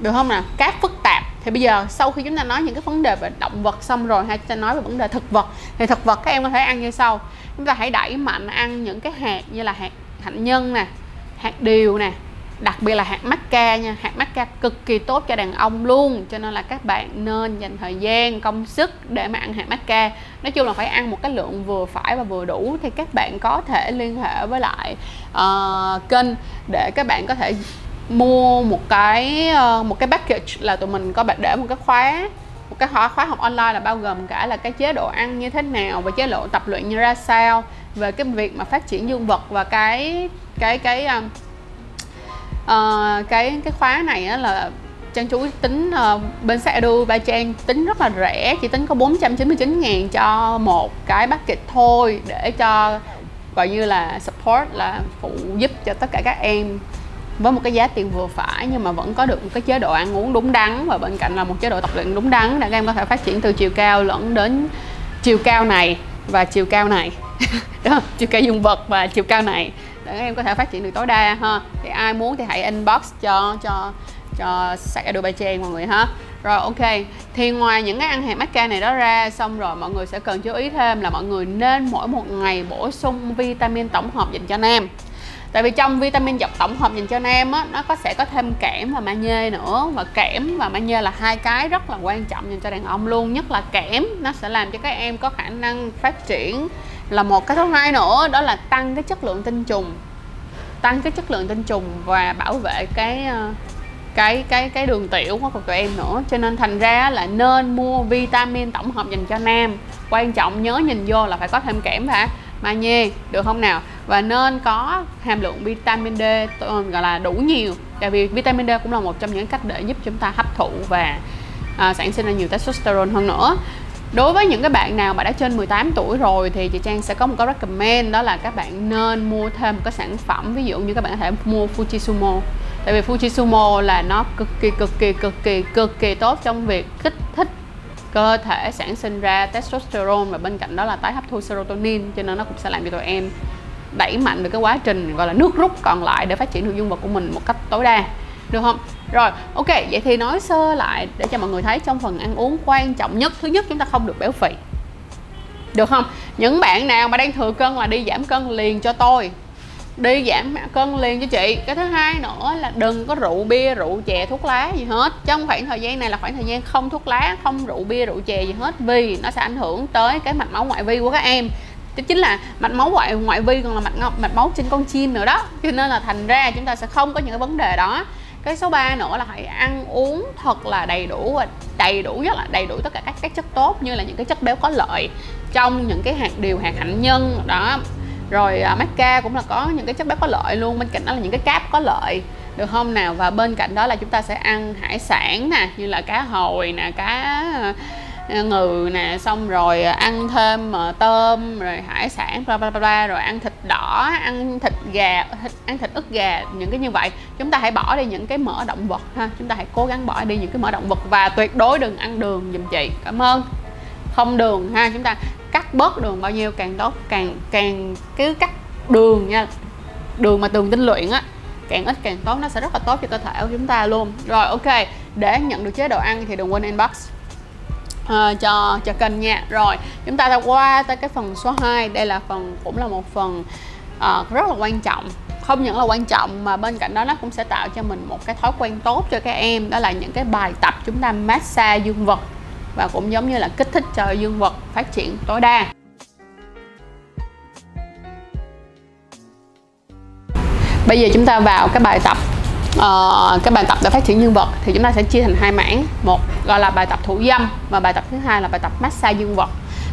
Được 0.00 0.12
không 0.12 0.28
nào? 0.28 0.42
Cáp 0.56 0.74
phức 0.80 0.92
tạp. 1.02 1.22
Thì 1.44 1.50
bây 1.50 1.60
giờ 1.60 1.86
sau 1.88 2.12
khi 2.12 2.22
chúng 2.22 2.36
ta 2.36 2.44
nói 2.44 2.62
những 2.62 2.74
cái 2.74 2.82
vấn 2.82 3.02
đề 3.02 3.16
về 3.16 3.30
động 3.38 3.62
vật 3.62 3.82
xong 3.82 4.06
rồi 4.06 4.24
hay 4.24 4.38
chúng 4.38 4.46
ta 4.46 4.54
nói 4.54 4.74
về 4.74 4.80
vấn 4.80 4.98
đề 4.98 5.08
thực 5.08 5.30
vật, 5.30 5.46
thì 5.78 5.86
thực 5.86 6.04
vật 6.04 6.20
các 6.24 6.30
em 6.30 6.42
có 6.42 6.48
thể 6.48 6.58
ăn 6.58 6.80
như 6.80 6.90
sau. 6.90 7.20
Chúng 7.56 7.66
ta 7.66 7.74
hãy 7.74 7.90
đẩy 7.90 8.16
mạnh 8.16 8.46
ăn 8.46 8.84
những 8.84 9.00
cái 9.00 9.12
hạt 9.12 9.42
như 9.50 9.62
là 9.62 9.72
hạt 9.72 9.90
hạnh 10.22 10.44
nhân 10.44 10.72
nè, 10.72 10.86
hạt 11.38 11.60
điều 11.60 11.98
nè 11.98 12.12
đặc 12.60 12.82
biệt 12.82 12.94
là 12.94 13.02
hạt 13.02 13.24
macca 13.24 13.76
nha 13.76 13.96
hạt 14.00 14.12
macca 14.16 14.44
cực 14.44 14.86
kỳ 14.86 14.98
tốt 14.98 15.24
cho 15.28 15.36
đàn 15.36 15.52
ông 15.52 15.86
luôn 15.86 16.24
cho 16.30 16.38
nên 16.38 16.54
là 16.54 16.62
các 16.62 16.84
bạn 16.84 17.10
nên 17.14 17.58
dành 17.58 17.76
thời 17.76 17.94
gian 17.94 18.40
công 18.40 18.66
sức 18.66 19.10
để 19.10 19.28
mà 19.28 19.38
ăn 19.38 19.52
hạt 19.52 19.68
macca 19.68 20.10
nói 20.42 20.50
chung 20.50 20.66
là 20.66 20.72
phải 20.72 20.86
ăn 20.86 21.10
một 21.10 21.22
cái 21.22 21.32
lượng 21.32 21.64
vừa 21.64 21.84
phải 21.84 22.16
và 22.16 22.22
vừa 22.22 22.44
đủ 22.44 22.76
thì 22.82 22.90
các 22.90 23.14
bạn 23.14 23.38
có 23.38 23.62
thể 23.66 23.90
liên 23.90 24.22
hệ 24.22 24.46
với 24.46 24.60
lại 24.60 24.96
uh, 25.32 26.08
kênh 26.08 26.26
để 26.72 26.90
các 26.94 27.06
bạn 27.06 27.26
có 27.26 27.34
thể 27.34 27.54
mua 28.08 28.62
một 28.62 28.88
cái 28.88 29.50
uh, 29.80 29.86
một 29.86 29.98
cái 29.98 30.08
package 30.08 30.54
là 30.60 30.76
tụi 30.76 30.88
mình 30.88 31.12
có 31.12 31.24
bạn 31.24 31.36
để 31.40 31.56
một 31.56 31.66
cái 31.68 31.78
khóa 31.86 32.28
một 32.70 32.76
cái 32.78 32.88
khóa 32.88 33.08
khóa 33.08 33.24
học 33.24 33.38
online 33.38 33.72
là 33.72 33.80
bao 33.80 33.96
gồm 33.96 34.26
cả 34.26 34.46
là 34.46 34.56
cái 34.56 34.72
chế 34.72 34.92
độ 34.92 35.06
ăn 35.06 35.38
như 35.38 35.50
thế 35.50 35.62
nào 35.62 36.00
và 36.00 36.10
chế 36.16 36.26
độ 36.26 36.46
tập 36.46 36.68
luyện 36.68 36.88
như 36.88 36.96
ra 36.96 37.14
sao 37.14 37.64
về 37.94 38.12
cái 38.12 38.26
việc 38.26 38.56
mà 38.56 38.64
phát 38.64 38.86
triển 38.86 39.08
dương 39.08 39.26
vật 39.26 39.42
và 39.50 39.64
cái 39.64 40.28
cái 40.58 40.78
cái 40.78 41.06
uh, 41.06 41.24
uh, 42.66 43.28
cái 43.28 43.60
cái 43.64 43.72
khóa 43.78 44.02
này 44.06 44.26
á 44.26 44.36
là 44.36 44.70
Trang 45.14 45.26
chú 45.26 45.46
tính 45.60 45.90
uh, 46.14 46.20
bên 46.42 46.60
Sadu 46.60 47.04
Ba 47.04 47.18
Trang 47.18 47.54
tính 47.66 47.84
rất 47.84 48.00
là 48.00 48.10
rẻ 48.18 48.54
chỉ 48.62 48.68
tính 48.68 48.86
có 48.86 48.94
499 48.94 49.80
ngàn 49.80 50.08
cho 50.08 50.58
một 50.58 50.92
cái 51.06 51.26
bucket 51.26 51.58
thôi 51.72 52.20
để 52.26 52.50
cho 52.50 52.98
gọi 53.54 53.68
như 53.68 53.84
là 53.84 54.18
support 54.18 54.68
là 54.72 55.00
phụ 55.20 55.30
giúp 55.56 55.70
cho 55.84 55.94
tất 55.94 56.10
cả 56.12 56.22
các 56.24 56.38
em 56.40 56.78
với 57.38 57.52
một 57.52 57.60
cái 57.64 57.72
giá 57.72 57.88
tiền 57.88 58.10
vừa 58.10 58.26
phải 58.26 58.66
nhưng 58.72 58.84
mà 58.84 58.92
vẫn 58.92 59.14
có 59.14 59.26
được 59.26 59.44
một 59.44 59.50
cái 59.54 59.60
chế 59.60 59.78
độ 59.78 59.92
ăn 59.92 60.16
uống 60.16 60.32
đúng 60.32 60.52
đắn 60.52 60.88
và 60.88 60.98
bên 60.98 61.18
cạnh 61.18 61.36
là 61.36 61.44
một 61.44 61.54
chế 61.60 61.70
độ 61.70 61.80
tập 61.80 61.90
luyện 61.94 62.14
đúng 62.14 62.30
đắn 62.30 62.60
để 62.60 62.70
các 62.70 62.76
em 62.76 62.86
có 62.86 62.92
thể 62.92 63.04
phát 63.04 63.24
triển 63.24 63.40
từ 63.40 63.52
chiều 63.52 63.70
cao 63.70 64.04
lẫn 64.04 64.34
đến 64.34 64.68
chiều 65.22 65.38
cao 65.38 65.64
này 65.64 65.96
và 66.28 66.44
chiều 66.44 66.66
cao 66.66 66.88
này. 66.88 67.10
Đó 67.84 68.00
chiều 68.18 68.28
cao 68.30 68.40
dương 68.40 68.62
vật 68.62 68.88
và 68.88 69.06
chiều 69.06 69.24
cao 69.24 69.42
này 69.42 69.72
để 70.06 70.12
các 70.12 70.24
em 70.24 70.34
có 70.34 70.42
thể 70.42 70.54
phát 70.54 70.70
triển 70.70 70.82
được 70.82 70.90
tối 70.94 71.06
đa 71.06 71.34
ha. 71.34 71.60
Thì 71.82 71.88
ai 71.88 72.14
muốn 72.14 72.36
thì 72.36 72.44
hãy 72.48 72.62
inbox 72.62 73.02
cho 73.20 73.56
cho 73.62 73.92
cho 74.38 74.76
sạc 74.78 75.04
Adobe 75.04 75.58
mọi 75.58 75.70
người 75.70 75.86
ha. 75.86 76.06
Rồi, 76.42 76.58
ok. 76.58 77.06
Thì 77.34 77.50
ngoài 77.50 77.82
những 77.82 77.98
cái 77.98 78.08
ăn 78.08 78.22
hạt 78.22 78.34
macca 78.34 78.66
này 78.66 78.80
đó 78.80 78.94
ra, 78.94 79.30
xong 79.30 79.58
rồi 79.58 79.76
mọi 79.76 79.90
người 79.90 80.06
sẽ 80.06 80.18
cần 80.18 80.42
chú 80.42 80.52
ý 80.52 80.70
thêm 80.70 81.00
là 81.00 81.10
mọi 81.10 81.24
người 81.24 81.46
nên 81.46 81.90
mỗi 81.90 82.08
một 82.08 82.30
ngày 82.30 82.64
bổ 82.70 82.90
sung 82.90 83.34
vitamin 83.34 83.88
tổng 83.88 84.10
hợp 84.10 84.32
dành 84.32 84.46
cho 84.46 84.56
nam. 84.56 84.88
Tại 85.52 85.62
vì 85.62 85.70
trong 85.70 86.00
vitamin 86.00 86.38
dọc 86.38 86.58
tổng 86.58 86.76
hợp 86.76 86.92
dành 86.94 87.06
cho 87.06 87.18
nam 87.18 87.52
á, 87.52 87.66
nó 87.72 87.82
có 87.82 87.96
sẽ 87.96 88.14
có 88.14 88.24
thêm 88.24 88.52
kẽm 88.60 88.94
và 88.94 89.00
magie 89.00 89.50
nữa. 89.50 89.90
Và 89.94 90.04
kẽm 90.04 90.58
và 90.58 90.68
magie 90.68 91.00
là 91.00 91.12
hai 91.18 91.36
cái 91.36 91.68
rất 91.68 91.90
là 91.90 91.96
quan 92.02 92.24
trọng 92.24 92.50
dành 92.50 92.60
cho 92.60 92.70
đàn 92.70 92.84
ông 92.84 93.06
luôn. 93.06 93.32
Nhất 93.32 93.50
là 93.50 93.62
kẽm, 93.72 94.06
nó 94.20 94.32
sẽ 94.32 94.48
làm 94.48 94.70
cho 94.70 94.78
các 94.82 94.88
em 94.88 95.18
có 95.18 95.30
khả 95.30 95.48
năng 95.48 95.90
phát 96.00 96.26
triển 96.26 96.68
là 97.10 97.22
một 97.22 97.46
cái 97.46 97.56
thứ 97.56 97.64
hai 97.64 97.92
nữa 97.92 98.28
đó 98.32 98.40
là 98.40 98.56
tăng 98.56 98.94
cái 98.94 99.02
chất 99.02 99.24
lượng 99.24 99.42
tinh 99.42 99.64
trùng. 99.64 99.94
Tăng 100.80 101.02
cái 101.02 101.12
chất 101.12 101.30
lượng 101.30 101.48
tinh 101.48 101.62
trùng 101.62 101.84
và 102.04 102.34
bảo 102.38 102.58
vệ 102.58 102.86
cái 102.94 103.26
ờ, 103.26 103.50
cái 104.14 104.44
cái 104.48 104.68
cái 104.68 104.86
đường 104.86 105.08
tiểu 105.08 105.38
của 105.38 105.60
tụi 105.66 105.76
em 105.76 105.90
nữa. 105.96 106.22
Cho 106.30 106.38
nên 106.38 106.56
thành 106.56 106.78
ra 106.78 107.10
là 107.10 107.26
nên 107.26 107.76
mua 107.76 108.02
vitamin 108.02 108.72
tổng 108.72 108.90
hợp 108.90 109.06
dành 109.10 109.26
cho 109.26 109.38
nam. 109.38 109.76
Quan 110.10 110.32
trọng 110.32 110.62
nhớ 110.62 110.78
nhìn 110.78 111.04
vô 111.06 111.26
là 111.26 111.36
phải 111.36 111.48
có 111.48 111.60
thêm 111.60 111.80
kẽm 111.80 112.08
hả? 112.08 112.28
Magie 112.62 113.10
được 113.30 113.44
không 113.44 113.60
nào? 113.60 113.80
Và 114.06 114.20
nên 114.20 114.60
có 114.64 115.04
hàm 115.22 115.40
lượng 115.40 115.64
vitamin 115.64 116.16
D 116.16 116.22
ờ, 116.60 116.82
gọi 116.82 117.02
là 117.02 117.18
đủ 117.18 117.32
nhiều. 117.32 117.74
Tại 118.00 118.10
vì 118.10 118.26
vitamin 118.26 118.66
D 118.66 118.70
cũng 118.82 118.92
là 118.92 119.00
một 119.00 119.20
trong 119.20 119.34
những 119.34 119.46
cách 119.46 119.60
để 119.64 119.80
giúp 119.80 119.96
chúng 120.04 120.16
ta 120.16 120.32
hấp 120.36 120.56
thụ 120.56 120.70
và 120.88 121.18
à, 121.76 121.94
sản 121.94 122.12
sinh 122.12 122.26
ra 122.26 122.32
nhiều 122.32 122.48
testosterone 122.48 123.12
hơn 123.12 123.26
nữa 123.26 123.56
đối 124.16 124.32
với 124.32 124.46
những 124.46 124.62
cái 124.62 124.70
bạn 124.70 124.96
nào 124.96 125.14
mà 125.14 125.24
đã 125.24 125.32
trên 125.32 125.56
18 125.56 125.92
tuổi 125.94 126.18
rồi 126.18 126.50
thì 126.50 126.68
chị 126.68 126.78
Trang 126.82 127.02
sẽ 127.02 127.14
có 127.14 127.26
một 127.26 127.34
cái 127.38 127.46
recommend, 127.46 128.12
đó 128.12 128.22
là 128.22 128.36
các 128.36 128.56
bạn 128.56 128.88
nên 128.88 129.30
mua 129.30 129.50
thêm 129.50 129.74
một 129.76 129.80
cái 129.84 129.92
sản 129.92 130.16
phẩm, 130.16 130.54
ví 130.54 130.64
dụ 130.64 130.78
như 130.78 130.94
các 130.94 131.00
bạn 131.04 131.12
có 131.12 131.16
thể 131.16 131.30
mua 131.44 131.66
Fujisumo 131.66 132.40
tại 132.84 132.94
vì 132.94 133.00
Fujisumo 133.00 133.80
là 133.80 134.02
nó 134.02 134.24
cực 134.36 134.48
kỳ 134.60 134.70
cực 134.78 134.90
kỳ 134.98 135.12
cực 135.12 135.34
kỳ 135.42 135.62
cực 135.62 135.98
kỳ 135.98 136.14
tốt 136.14 136.38
trong 136.44 136.66
việc 136.66 136.86
kích 137.02 137.14
thích 137.36 137.48
cơ 138.12 138.36
thể 138.36 138.70
sản 138.72 138.96
sinh 138.96 139.20
ra 139.20 139.46
testosterone 139.46 140.30
và 140.30 140.38
bên 140.38 140.58
cạnh 140.58 140.76
đó 140.76 140.84
là 140.84 140.96
tái 140.96 141.12
hấp 141.12 141.24
thu 141.30 141.40
serotonin, 141.40 142.12
cho 142.16 142.22
nên 142.22 142.38
nó 142.38 142.44
cũng 142.44 142.58
sẽ 142.58 142.70
làm 142.70 142.84
cho 142.84 142.90
tụi 142.90 143.02
em 143.02 143.30
đẩy 143.98 144.18
mạnh 144.18 144.42
được 144.42 144.50
cái 144.50 144.60
quá 144.60 144.78
trình 144.84 145.16
gọi 145.16 145.26
là 145.26 145.32
nước 145.32 145.56
rút 145.56 145.82
còn 145.82 146.04
lại 146.04 146.26
để 146.26 146.36
phát 146.36 146.50
triển 146.52 146.64
được 146.64 146.76
dương 146.76 146.88
vật 146.88 146.98
của 147.02 147.08
mình 147.08 147.30
một 147.34 147.40
cách 147.46 147.56
tối 147.70 147.84
đa 147.84 148.04
được 148.50 148.62
không? 148.62 148.78
Rồi, 149.12 149.30
ok, 149.54 149.68
vậy 149.68 150.00
thì 150.04 150.16
nói 150.16 150.40
sơ 150.40 150.74
lại 150.74 151.08
để 151.18 151.26
cho 151.30 151.38
mọi 151.38 151.50
người 151.50 151.62
thấy 151.62 151.78
trong 151.78 151.98
phần 151.98 152.18
ăn 152.18 152.36
uống 152.36 152.56
quan 152.64 152.94
trọng 152.94 153.18
nhất. 153.18 153.32
Thứ 153.40 153.48
nhất, 153.48 153.64
chúng 153.68 153.78
ta 153.78 153.84
không 153.84 154.06
được 154.06 154.18
béo 154.18 154.32
phì. 154.32 154.48
Được 155.74 155.88
không? 155.88 156.04
Những 156.38 156.60
bạn 156.60 156.86
nào 156.86 157.08
mà 157.08 157.16
đang 157.16 157.32
thừa 157.32 157.52
cân 157.52 157.74
là 157.74 157.86
đi 157.86 158.04
giảm 158.08 158.24
cân 158.24 158.50
liền 158.50 158.80
cho 158.80 158.92
tôi. 158.92 159.30
Đi 159.96 160.24
giảm 160.24 160.56
cân 160.72 160.96
liền 160.96 161.20
cho 161.20 161.26
chị. 161.26 161.58
Cái 161.66 161.74
thứ 161.76 161.82
hai 161.82 162.14
nữa 162.14 162.54
là 162.56 162.72
đừng 162.74 163.06
có 163.06 163.14
rượu 163.14 163.44
bia, 163.44 163.74
rượu 163.74 164.00
chè, 164.06 164.26
thuốc 164.26 164.44
lá 164.44 164.72
gì 164.76 164.84
hết. 164.84 165.12
Trong 165.24 165.46
khoảng 165.46 165.66
thời 165.66 165.80
gian 165.80 165.98
này 165.98 166.10
là 166.10 166.16
khoảng 166.16 166.34
thời 166.34 166.44
gian 166.44 166.62
không 166.62 166.90
thuốc 166.90 167.08
lá, 167.08 167.36
không 167.44 167.66
rượu 167.66 167.84
bia, 167.84 168.06
rượu 168.06 168.20
chè 168.20 168.42
gì 168.42 168.52
hết, 168.52 168.74
vì 168.78 169.18
nó 169.22 169.30
sẽ 169.30 169.40
ảnh 169.40 169.56
hưởng 169.56 169.86
tới 169.86 170.20
cái 170.20 170.34
mạch 170.34 170.52
máu 170.52 170.64
ngoại 170.64 170.82
vi 170.82 170.98
của 170.98 171.10
các 171.10 171.22
em. 171.24 171.50
Đó 171.96 172.02
chính 172.08 172.18
là 172.18 172.38
mạch 172.60 172.72
máu 172.72 172.90
ngoại 172.90 173.14
ngoại 173.14 173.40
vi 173.40 173.62
còn 173.62 173.74
là 173.74 173.80
mạch 173.80 174.12
mạch 174.20 174.34
máu 174.34 174.52
trên 174.54 174.66
con 174.70 174.84
chim 174.84 175.14
nữa 175.14 175.24
đó. 175.24 175.42
Cho 175.62 175.70
nên 175.70 175.90
là 175.90 176.00
thành 176.00 176.26
ra 176.26 176.50
chúng 176.50 176.64
ta 176.64 176.76
sẽ 176.76 176.86
không 176.86 177.14
có 177.14 177.20
những 177.20 177.30
cái 177.30 177.38
vấn 177.38 177.56
đề 177.56 177.76
đó 177.76 178.04
cái 178.46 178.56
số 178.56 178.70
3 178.70 178.94
nữa 178.94 179.16
là 179.18 179.24
hãy 179.28 179.44
ăn 179.44 179.84
uống 179.88 180.26
thật 180.42 180.66
là 180.66 180.86
đầy 180.86 181.06
đủ 181.06 181.32
và 181.34 181.46
đầy 181.78 182.02
đủ 182.02 182.14
nhất 182.14 182.36
là 182.36 182.46
đầy 182.50 182.66
đủ 182.66 182.80
tất 182.82 182.92
cả 182.92 183.02
các 183.04 183.14
các 183.20 183.34
chất 183.34 183.44
tốt 183.54 183.82
như 183.82 183.94
là 183.94 184.02
những 184.02 184.16
cái 184.16 184.24
chất 184.24 184.42
béo 184.42 184.56
có 184.56 184.68
lợi 184.68 185.08
trong 185.52 185.88
những 185.88 186.02
cái 186.04 186.14
hạt 186.14 186.30
điều 186.38 186.58
hạt 186.58 186.72
hạnh 186.78 187.02
nhân 187.02 187.42
đó. 187.46 187.78
Rồi 188.30 188.60
à, 188.60 188.72
uh, 188.72 188.78
macca 188.78 189.20
cũng 189.20 189.36
là 189.36 189.42
có 189.48 189.68
những 189.74 189.86
cái 189.86 189.94
chất 189.94 190.06
béo 190.06 190.16
có 190.20 190.26
lợi 190.26 190.56
luôn 190.56 190.78
bên 190.78 190.88
cạnh 190.88 191.02
đó 191.04 191.12
là 191.12 191.18
những 191.18 191.30
cái 191.30 191.40
cáp 191.44 191.62
có 191.70 191.80
lợi 191.80 192.22
được 192.56 192.66
không 192.66 192.94
nào? 192.94 193.14
Và 193.14 193.30
bên 193.30 193.54
cạnh 193.54 193.74
đó 193.74 193.86
là 193.86 193.96
chúng 193.96 194.10
ta 194.10 194.22
sẽ 194.22 194.34
ăn 194.34 194.74
hải 194.80 194.98
sản 194.98 195.50
nè 195.50 195.68
như 195.76 195.86
là 195.86 196.00
cá 196.00 196.22
hồi 196.22 196.72
nè 196.72 196.90
cá 196.96 197.44
ngừ 198.28 198.88
nè 198.92 199.18
xong 199.20 199.48
rồi 199.48 199.82
ăn 199.82 200.28
thêm 200.28 200.72
ờ, 200.72 200.92
tôm 200.98 201.58
rồi 201.58 201.82
hải 201.88 202.08
sản 202.08 202.44
bla 202.46 202.56
bla 202.58 202.70
bla 202.70 203.06
rồi 203.06 203.20
ăn 203.20 203.40
thịt 203.40 203.52
đỏ 203.68 204.10
ăn 204.22 204.60
thịt 204.60 204.72
gà 204.92 205.24
thịt, 205.42 205.52
ăn 205.66 205.78
thịt 205.78 205.90
ức 205.94 206.10
gà 206.10 206.42
những 206.54 206.70
cái 206.70 206.78
như 206.78 206.90
vậy. 206.90 207.10
Chúng 207.38 207.50
ta 207.50 207.58
hãy 207.58 207.70
bỏ 207.70 207.96
đi 207.96 208.04
những 208.04 208.26
cái 208.26 208.38
mỡ 208.38 208.64
động 208.66 208.88
vật 208.88 209.02
ha. 209.16 209.30
Chúng 209.38 209.48
ta 209.48 209.54
hãy 209.54 209.66
cố 209.74 209.86
gắng 209.86 210.06
bỏ 210.06 210.24
đi 210.24 210.36
những 210.36 210.50
cái 210.50 210.58
mỡ 210.58 210.70
động 210.70 210.88
vật 210.88 210.98
và 211.10 211.28
tuyệt 211.28 211.56
đối 211.56 211.78
đừng 211.78 211.96
ăn 211.96 212.20
đường 212.20 212.52
giùm 212.52 212.62
chị. 212.70 212.90
Cảm 213.04 213.22
ơn. 213.22 213.42
Không 214.14 214.36
đường 214.36 214.74
ha. 214.74 214.90
Chúng 214.90 215.02
ta 215.02 215.16
cắt 215.52 215.74
bớt 215.74 216.02
đường 216.02 216.20
bao 216.20 216.30
nhiêu 216.30 216.52
càng 216.52 216.74
tốt 216.74 216.94
càng 217.08 217.36
càng 217.50 217.96
cứ 218.16 218.34
cắt 218.34 218.50
đường 218.88 219.28
nha. 219.28 219.46
Đường 220.18 220.40
mà 220.40 220.48
đường 220.48 220.70
tinh 220.70 220.80
luyện 220.80 221.10
á 221.10 221.22
càng 221.68 221.84
ít 221.84 221.96
càng 222.02 222.18
tốt 222.24 222.38
nó 222.40 222.48
sẽ 222.48 222.60
rất 222.60 222.72
là 222.72 222.78
tốt 222.78 222.98
cho 223.02 223.08
cơ 223.08 223.18
thể 223.18 223.40
của 223.40 223.48
chúng 223.52 223.66
ta 223.66 223.86
luôn. 223.86 224.12
Rồi 224.26 224.46
ok. 224.46 224.86
Để 225.16 225.40
nhận 225.40 225.64
được 225.64 225.70
chế 225.70 225.88
độ 225.88 225.98
ăn 225.98 226.24
thì 226.28 226.36
đừng 226.36 226.52
quên 226.52 226.62
inbox 226.62 227.08
uh, 228.06 228.40
cho 228.40 228.80
cho 228.84 228.92
kênh 228.92 229.20
nha. 229.20 229.44
Rồi 229.50 229.76
chúng 230.06 230.16
ta 230.16 230.28
đã 230.28 230.40
qua 230.44 230.82
tới 230.82 230.96
cái 230.96 231.08
phần 231.08 231.34
số 231.44 231.54
2 231.60 231.88
đây 231.88 232.06
là 232.06 232.20
phần 232.28 232.56
cũng 232.64 232.78
là 232.78 232.88
một 232.88 233.14
phần 233.14 233.44
uh, 233.98 234.30
rất 234.30 234.48
là 234.48 234.54
quan 234.58 234.80
trọng. 234.80 235.08
Không 235.42 235.64
những 235.64 235.76
là 235.76 235.84
quan 235.84 236.04
trọng 236.04 236.44
mà 236.44 236.56
bên 236.56 236.78
cạnh 236.78 236.94
đó 236.94 237.04
nó 237.04 237.14
cũng 237.20 237.30
sẽ 237.30 237.44
tạo 237.44 237.68
cho 237.68 237.82
mình 237.82 238.06
một 238.08 238.26
cái 238.26 238.36
thói 238.40 238.52
quen 238.58 238.80
tốt 238.84 239.06
cho 239.10 239.20
các 239.20 239.32
em. 239.32 239.70
Đó 239.70 239.78
là 239.78 239.92
những 239.92 240.12
cái 240.12 240.24
bài 240.24 240.52
tập 240.60 240.74
chúng 240.86 240.98
ta 240.98 241.12
massage 241.12 241.78
dương 241.78 242.06
vật 242.06 242.20
và 242.76 242.88
cũng 242.92 243.12
giống 243.12 243.30
như 243.30 243.38
là 243.38 243.48
kích 243.56 243.68
thích 243.72 243.84
cho 243.96 244.10
dương 244.10 244.38
vật 244.38 244.54
phát 244.74 244.92
triển 244.92 245.18
tối 245.26 245.40
đa. 245.40 245.66
Bây 250.86 251.00
giờ 251.00 251.08
chúng 251.14 251.26
ta 251.26 251.40
vào 251.40 251.68
cái 251.68 251.80
bài 251.80 252.00
tập 252.04 252.18
uh, 252.76 253.42
cái 253.42 253.52
bài 253.52 253.64
tập 253.68 253.78
để 253.82 253.90
phát 253.90 254.04
triển 254.04 254.20
dương 254.20 254.32
vật 254.32 254.48
thì 254.64 254.72
chúng 254.72 254.82
ta 254.82 254.92
sẽ 254.92 255.02
chia 255.02 255.22
thành 255.22 255.36
hai 255.40 255.52
mảng. 255.52 255.84
Một 256.02 256.20
gọi 256.46 256.60
là 256.60 256.70
bài 256.70 256.86
tập 256.86 256.98
thủ 257.02 257.20
dâm 257.28 257.48
và 257.70 257.80
bài 257.80 257.92
tập 257.92 258.04
thứ 258.10 258.16
hai 258.16 258.42
là 258.42 258.48
bài 258.48 258.60
tập 258.60 258.72
massage 258.80 259.18
dương 259.18 259.36
vật. 259.36 259.48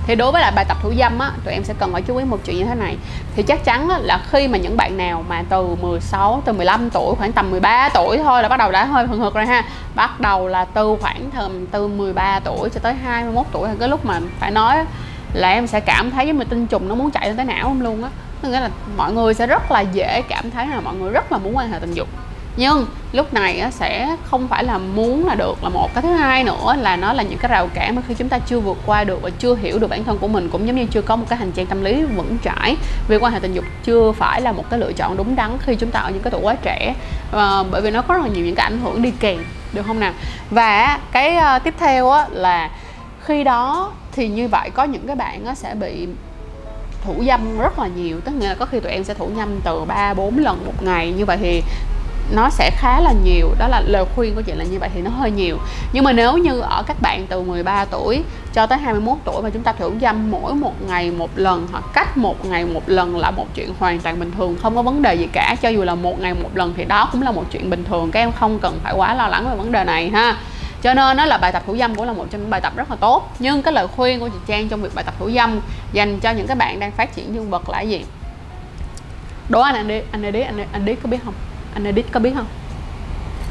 Thì 0.07 0.15
đối 0.15 0.31
với 0.31 0.41
lại 0.41 0.51
bài 0.55 0.65
tập 0.67 0.77
thủ 0.81 0.93
dâm 0.99 1.19
á 1.19 1.31
tụi 1.45 1.53
em 1.53 1.63
sẽ 1.63 1.73
cần 1.79 1.93
phải 1.93 2.01
chú 2.01 2.17
ý 2.17 2.25
một 2.25 2.39
chuyện 2.45 2.57
như 2.57 2.65
thế 2.65 2.75
này. 2.75 2.97
Thì 3.35 3.43
chắc 3.43 3.63
chắn 3.65 3.89
á, 3.89 3.97
là 3.97 4.21
khi 4.31 4.47
mà 4.47 4.57
những 4.57 4.77
bạn 4.77 4.97
nào 4.97 5.23
mà 5.29 5.43
từ 5.49 5.75
16 5.81 6.41
từ 6.45 6.53
15 6.53 6.89
tuổi 6.89 7.15
khoảng 7.15 7.31
tầm 7.31 7.51
13 7.51 7.89
tuổi 7.89 8.17
thôi 8.17 8.43
là 8.43 8.49
bắt 8.49 8.57
đầu 8.57 8.71
đã 8.71 8.85
hơi 8.85 9.07
hừng 9.07 9.19
hực 9.19 9.33
rồi 9.33 9.45
ha. 9.45 9.63
Bắt 9.95 10.19
đầu 10.19 10.47
là 10.47 10.65
từ 10.65 10.97
khoảng 11.01 11.29
tầm 11.31 11.65
từ 11.65 11.87
13 11.87 12.39
tuổi 12.39 12.69
cho 12.69 12.79
tới 12.83 12.93
21 12.93 13.45
tuổi 13.51 13.69
là 13.69 13.75
cái 13.79 13.89
lúc 13.89 14.05
mà 14.05 14.19
phải 14.39 14.51
nói 14.51 14.85
là 15.33 15.49
em 15.49 15.67
sẽ 15.67 15.79
cảm 15.79 16.11
thấy 16.11 16.27
giống 16.27 16.37
như 16.37 16.45
tinh 16.45 16.67
trùng 16.67 16.87
nó 16.87 16.95
muốn 16.95 17.11
chạy 17.11 17.27
lên 17.27 17.37
tới 17.37 17.45
não 17.45 17.67
em 17.67 17.79
luôn 17.79 18.03
á. 18.03 18.09
Nghĩa 18.43 18.59
là 18.59 18.69
mọi 18.97 19.13
người 19.13 19.33
sẽ 19.33 19.47
rất 19.47 19.71
là 19.71 19.81
dễ 19.81 20.21
cảm 20.21 20.51
thấy 20.51 20.67
là 20.67 20.79
mọi 20.79 20.95
người 20.95 21.11
rất 21.11 21.31
là 21.31 21.37
muốn 21.37 21.57
quan 21.57 21.71
hệ 21.71 21.79
tình 21.79 21.93
dục 21.93 22.07
nhưng 22.57 22.85
lúc 23.11 23.33
này 23.33 23.63
sẽ 23.71 24.15
không 24.23 24.47
phải 24.47 24.63
là 24.63 24.77
muốn 24.77 25.27
là 25.27 25.35
được 25.35 25.63
là 25.63 25.69
một 25.69 25.93
cái 25.93 26.01
thứ 26.01 26.09
hai 26.09 26.43
nữa 26.43 26.75
là 26.77 26.95
nó 26.95 27.13
là 27.13 27.23
những 27.23 27.39
cái 27.39 27.51
rào 27.51 27.67
cản 27.73 27.95
mà 27.95 28.01
khi 28.07 28.13
chúng 28.13 28.29
ta 28.29 28.39
chưa 28.39 28.59
vượt 28.59 28.77
qua 28.85 29.03
được 29.03 29.21
và 29.21 29.29
chưa 29.29 29.55
hiểu 29.55 29.79
được 29.79 29.89
bản 29.89 30.03
thân 30.03 30.17
của 30.17 30.27
mình 30.27 30.49
cũng 30.49 30.67
giống 30.67 30.75
như 30.75 30.85
chưa 30.85 31.01
có 31.01 31.15
một 31.15 31.25
cái 31.29 31.39
hành 31.39 31.51
trang 31.51 31.65
tâm 31.65 31.83
lý 31.83 32.03
vững 32.03 32.37
chãi. 32.43 32.77
Việc 33.07 33.23
quan 33.23 33.33
hệ 33.33 33.39
tình 33.39 33.53
dục 33.53 33.65
chưa 33.83 34.11
phải 34.11 34.41
là 34.41 34.51
một 34.51 34.69
cái 34.69 34.79
lựa 34.79 34.93
chọn 34.93 35.17
đúng 35.17 35.35
đắn 35.35 35.57
khi 35.59 35.75
chúng 35.75 35.91
ta 35.91 35.99
ở 35.99 36.11
những 36.11 36.21
cái 36.21 36.31
tuổi 36.31 36.41
quá 36.41 36.55
trẻ 36.61 36.95
à, 37.31 37.63
bởi 37.71 37.81
vì 37.81 37.91
nó 37.91 38.01
có 38.01 38.13
rất 38.13 38.23
là 38.23 38.29
nhiều 38.29 38.45
những 38.45 38.55
cái 38.55 38.63
ảnh 38.63 38.81
hưởng 38.81 39.01
đi 39.01 39.11
kèm 39.19 39.43
được 39.73 39.81
không 39.87 39.99
nào? 39.99 40.13
Và 40.49 40.99
cái 41.11 41.37
uh, 41.37 41.63
tiếp 41.63 41.73
theo 41.79 42.09
á, 42.09 42.27
là 42.31 42.69
khi 43.21 43.43
đó 43.43 43.91
thì 44.11 44.27
như 44.27 44.47
vậy 44.47 44.69
có 44.69 44.83
những 44.83 45.07
cái 45.07 45.15
bạn 45.15 45.45
á, 45.45 45.55
sẽ 45.55 45.75
bị 45.75 46.07
thủ 47.05 47.23
dâm 47.27 47.59
rất 47.59 47.79
là 47.79 47.87
nhiều. 47.87 48.19
Tức 48.21 48.31
nghĩa 48.31 48.47
là 48.47 48.55
có 48.55 48.65
khi 48.65 48.79
tụi 48.79 48.91
em 48.91 49.03
sẽ 49.03 49.13
thủ 49.13 49.29
dâm 49.37 49.61
từ 49.63 49.85
3 49.85 50.13
4 50.13 50.37
lần 50.37 50.65
một 50.65 50.83
ngày. 50.83 51.11
Như 51.11 51.25
vậy 51.25 51.37
thì 51.41 51.61
nó 52.31 52.49
sẽ 52.49 52.71
khá 52.77 53.01
là 53.01 53.11
nhiều. 53.23 53.49
Đó 53.57 53.67
là 53.67 53.81
lời 53.85 54.05
khuyên 54.15 54.35
của 54.35 54.41
chị 54.41 54.53
là 54.53 54.63
như 54.63 54.79
vậy 54.79 54.89
thì 54.93 55.01
nó 55.01 55.09
hơi 55.09 55.31
nhiều. 55.31 55.57
Nhưng 55.93 56.03
mà 56.03 56.11
nếu 56.11 56.37
như 56.37 56.59
ở 56.59 56.83
các 56.87 57.01
bạn 57.01 57.27
từ 57.27 57.41
13 57.41 57.85
tuổi 57.85 58.23
cho 58.53 58.65
tới 58.65 58.77
21 58.77 59.17
tuổi 59.25 59.41
mà 59.41 59.49
chúng 59.49 59.63
ta 59.63 59.73
thử 59.73 59.91
dâm 60.01 60.31
mỗi 60.31 60.53
một 60.53 60.73
ngày 60.87 61.11
một 61.11 61.29
lần 61.35 61.67
hoặc 61.71 61.83
cách 61.93 62.17
một 62.17 62.45
ngày 62.45 62.65
một 62.65 62.83
lần 62.85 63.17
là 63.17 63.31
một 63.31 63.47
chuyện 63.55 63.73
hoàn 63.79 63.99
toàn 63.99 64.19
bình 64.19 64.31
thường, 64.37 64.55
không 64.61 64.75
có 64.75 64.81
vấn 64.81 65.01
đề 65.01 65.15
gì 65.15 65.27
cả. 65.33 65.55
Cho 65.61 65.69
dù 65.69 65.83
là 65.83 65.95
một 65.95 66.19
ngày 66.19 66.33
một 66.33 66.49
lần 66.53 66.73
thì 66.77 66.85
đó 66.85 67.09
cũng 67.11 67.21
là 67.21 67.31
một 67.31 67.43
chuyện 67.51 67.69
bình 67.69 67.83
thường, 67.83 68.11
các 68.11 68.19
em 68.19 68.31
không 68.31 68.59
cần 68.59 68.79
phải 68.83 68.93
quá 68.93 69.15
lo 69.15 69.27
lắng 69.27 69.49
về 69.49 69.55
vấn 69.55 69.71
đề 69.71 69.83
này 69.83 70.09
ha. 70.09 70.37
Cho 70.81 70.93
nên 70.93 71.17
nó 71.17 71.25
là 71.25 71.37
bài 71.37 71.51
tập 71.51 71.63
thủ 71.67 71.77
dâm 71.77 71.95
cũng 71.95 72.05
là 72.05 72.13
một 72.13 72.25
trong 72.29 72.41
những 72.41 72.49
bài 72.49 72.61
tập 72.61 72.73
rất 72.75 72.89
là 72.89 72.95
tốt. 72.95 73.33
Nhưng 73.39 73.61
cái 73.61 73.73
lời 73.73 73.87
khuyên 73.87 74.19
của 74.19 74.29
chị 74.29 74.37
Trang 74.47 74.69
trong 74.69 74.81
việc 74.81 74.95
bài 74.95 75.03
tập 75.03 75.13
thủ 75.19 75.29
dâm 75.31 75.59
dành 75.93 76.19
cho 76.19 76.31
những 76.31 76.47
các 76.47 76.57
bạn 76.57 76.79
đang 76.79 76.91
phát 76.91 77.15
triển 77.15 77.35
dương 77.35 77.49
vật 77.49 77.69
là 77.69 77.81
gì? 77.81 78.05
Đố 79.49 79.61
anh 79.61 79.75
anh 79.75 79.87
đi 79.87 80.01
anh 80.11 80.31
đi, 80.31 80.41
anh 80.41 80.65
anh 80.71 80.85
đi, 80.85 80.95
có 80.95 81.09
biết 81.09 81.17
không? 81.25 81.33
Anh 81.73 81.83
edit 81.83 82.05
có 82.11 82.19
biết 82.19 82.31
không? 82.35 82.45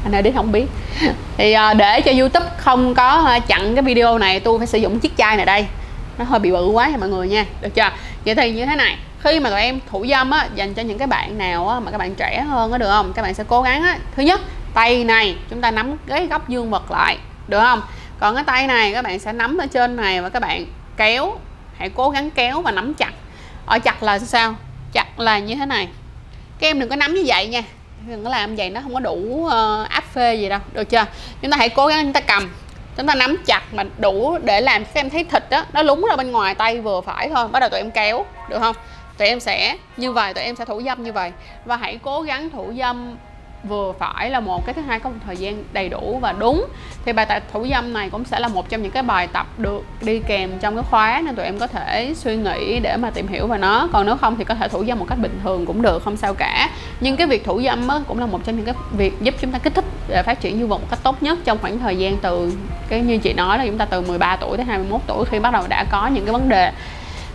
Anh 0.03 0.13
edit 0.13 0.35
không 0.35 0.51
biết. 0.51 0.65
Thì 1.37 1.55
uh, 1.71 1.77
để 1.77 2.01
cho 2.01 2.11
youtube 2.11 2.45
không 2.57 2.95
có 2.95 3.35
uh, 3.37 3.47
chặn 3.47 3.75
cái 3.75 3.83
video 3.83 4.17
này 4.17 4.39
tôi 4.39 4.57
phải 4.57 4.67
sử 4.67 4.77
dụng 4.77 4.99
chiếc 4.99 5.17
chai 5.17 5.37
này 5.37 5.45
đây. 5.45 5.65
Nó 6.17 6.25
hơi 6.25 6.39
bị 6.39 6.51
bự 6.51 6.65
quá 6.65 6.87
nha 6.87 6.97
mọi 6.97 7.09
người 7.09 7.27
nha. 7.27 7.45
Được 7.61 7.75
chưa? 7.75 7.89
Vậy 8.25 8.35
thì 8.35 8.51
như 8.51 8.65
thế 8.65 8.75
này. 8.75 8.97
Khi 9.19 9.39
mà 9.39 9.49
tụi 9.49 9.61
em 9.61 9.79
thủ 9.91 10.05
dâm 10.09 10.31
á 10.31 10.47
dành 10.55 10.73
cho 10.73 10.81
những 10.81 10.97
cái 10.97 11.07
bạn 11.07 11.37
nào 11.37 11.69
á, 11.69 11.79
mà 11.79 11.91
các 11.91 11.97
bạn 11.97 12.15
trẻ 12.15 12.41
hơn 12.41 12.71
á 12.71 12.77
được 12.77 12.89
không? 12.89 13.13
Các 13.13 13.21
bạn 13.21 13.33
sẽ 13.33 13.43
cố 13.47 13.61
gắng 13.61 13.83
á. 13.83 13.97
Thứ 14.15 14.23
nhất 14.23 14.41
tay 14.73 15.03
này 15.03 15.35
chúng 15.49 15.61
ta 15.61 15.71
nắm 15.71 15.97
cái 16.07 16.27
góc 16.27 16.49
dương 16.49 16.69
vật 16.69 16.91
lại 16.91 17.17
được 17.47 17.59
không? 17.59 17.81
Còn 18.19 18.35
cái 18.35 18.43
tay 18.43 18.67
này 18.67 18.93
các 18.93 19.01
bạn 19.01 19.19
sẽ 19.19 19.33
nắm 19.33 19.57
ở 19.57 19.67
trên 19.67 19.95
này 19.95 20.21
và 20.21 20.29
các 20.29 20.39
bạn 20.39 20.65
kéo 20.97 21.37
hãy 21.77 21.89
cố 21.89 22.09
gắng 22.09 22.29
kéo 22.31 22.61
và 22.61 22.71
nắm 22.71 22.93
chặt. 22.93 23.11
Ở 23.65 23.79
chặt 23.79 24.03
là 24.03 24.19
sao? 24.19 24.55
Chặt 24.91 25.19
là 25.19 25.39
như 25.39 25.55
thế 25.55 25.65
này. 25.65 25.87
Các 26.59 26.67
em 26.67 26.79
đừng 26.79 26.89
có 26.89 26.95
nắm 26.95 27.13
như 27.13 27.23
vậy 27.25 27.47
nha 27.47 27.63
đừng 28.07 28.23
có 28.23 28.29
làm 28.29 28.55
vậy 28.55 28.69
nó 28.69 28.81
không 28.81 28.93
có 28.93 28.99
đủ 28.99 29.45
uh, 29.45 29.89
áp 29.89 30.03
phê 30.13 30.35
gì 30.35 30.49
đâu. 30.49 30.59
Được 30.73 30.89
chưa? 30.89 31.05
Chúng 31.41 31.51
ta 31.51 31.57
hãy 31.57 31.69
cố 31.69 31.87
gắng 31.87 32.03
chúng 32.03 32.13
ta 32.13 32.21
cầm. 32.21 32.53
Chúng 32.97 33.07
ta 33.07 33.15
nắm 33.15 33.37
chặt 33.45 33.61
mà 33.73 33.83
đủ 33.97 34.37
để 34.43 34.61
làm 34.61 34.85
các 34.85 34.95
em 34.95 35.09
thấy 35.09 35.23
thịt 35.23 35.43
đó 35.49 35.65
nó 35.73 35.83
lúng 35.83 36.05
ra 36.09 36.15
bên 36.15 36.31
ngoài 36.31 36.55
tay 36.55 36.81
vừa 36.81 37.01
phải 37.01 37.29
thôi. 37.29 37.47
Bắt 37.47 37.59
đầu 37.59 37.69
tụi 37.69 37.79
em 37.79 37.91
kéo 37.91 38.25
được 38.49 38.59
không? 38.59 38.75
Tụi 39.17 39.27
em 39.27 39.39
sẽ 39.39 39.77
như 39.97 40.11
vậy 40.11 40.33
tụi 40.33 40.43
em 40.43 40.55
sẽ 40.55 40.65
thủ 40.65 40.81
dâm 40.85 41.03
như 41.03 41.13
vậy. 41.13 41.31
Và 41.65 41.77
hãy 41.77 41.99
cố 42.03 42.21
gắng 42.21 42.49
thủ 42.49 42.73
dâm 42.79 43.17
vừa 43.63 43.93
phải 43.99 44.29
là 44.29 44.39
một 44.39 44.65
cái 44.65 44.73
thứ 44.73 44.81
hai 44.81 44.99
có 44.99 45.09
một 45.09 45.15
thời 45.25 45.37
gian 45.37 45.63
đầy 45.73 45.89
đủ 45.89 46.19
và 46.21 46.31
đúng. 46.31 46.65
Thì 47.05 47.13
bài 47.13 47.25
tập 47.25 47.43
thủ 47.53 47.67
dâm 47.71 47.93
này 47.93 48.09
cũng 48.09 48.25
sẽ 48.25 48.39
là 48.39 48.47
một 48.47 48.69
trong 48.69 48.81
những 48.81 48.91
cái 48.91 49.03
bài 49.03 49.27
tập 49.27 49.47
được 49.57 49.83
đi 50.01 50.19
kèm 50.19 50.51
trong 50.59 50.75
cái 50.75 50.83
khóa 50.89 51.21
nên 51.25 51.35
tụi 51.35 51.45
em 51.45 51.59
có 51.59 51.67
thể 51.67 52.13
suy 52.15 52.35
nghĩ 52.35 52.79
để 52.79 52.97
mà 52.97 53.09
tìm 53.09 53.27
hiểu 53.27 53.47
về 53.47 53.57
nó. 53.57 53.89
Còn 53.93 54.05
nếu 54.05 54.17
không 54.17 54.37
thì 54.37 54.43
có 54.43 54.55
thể 54.55 54.67
thủ 54.67 54.85
dâm 54.85 54.99
một 54.99 55.05
cách 55.09 55.17
bình 55.21 55.39
thường 55.43 55.65
cũng 55.65 55.81
được 55.81 56.03
không 56.03 56.17
sao 56.17 56.33
cả. 56.33 56.69
Nhưng 56.99 57.17
cái 57.17 57.27
việc 57.27 57.43
thủ 57.43 57.61
dâm 57.61 57.87
á, 57.87 57.99
cũng 58.07 58.19
là 58.19 58.25
một 58.25 58.39
trong 58.43 58.55
những 58.55 58.65
cái 58.65 58.75
việc 58.91 59.13
giúp 59.21 59.35
chúng 59.41 59.51
ta 59.51 59.59
kích 59.59 59.75
thích 59.75 59.85
để 60.07 60.23
phát 60.23 60.41
triển 60.41 60.59
dương 60.59 60.69
vật 60.69 60.77
một 60.77 60.87
cách 60.89 60.99
tốt 61.03 61.23
nhất 61.23 61.39
trong 61.43 61.57
khoảng 61.61 61.79
thời 61.79 61.97
gian 61.97 62.17
từ 62.17 62.53
cái 62.89 63.01
như 63.01 63.17
chị 63.17 63.33
nói 63.33 63.57
là 63.57 63.65
chúng 63.65 63.77
ta 63.77 63.85
từ 63.85 64.01
13 64.01 64.35
tuổi 64.35 64.57
tới 64.57 64.65
21 64.65 65.01
tuổi 65.07 65.25
khi 65.25 65.39
bắt 65.39 65.53
đầu 65.53 65.63
đã 65.69 65.85
có 65.91 66.07
những 66.07 66.25
cái 66.25 66.33
vấn 66.33 66.49
đề 66.49 66.71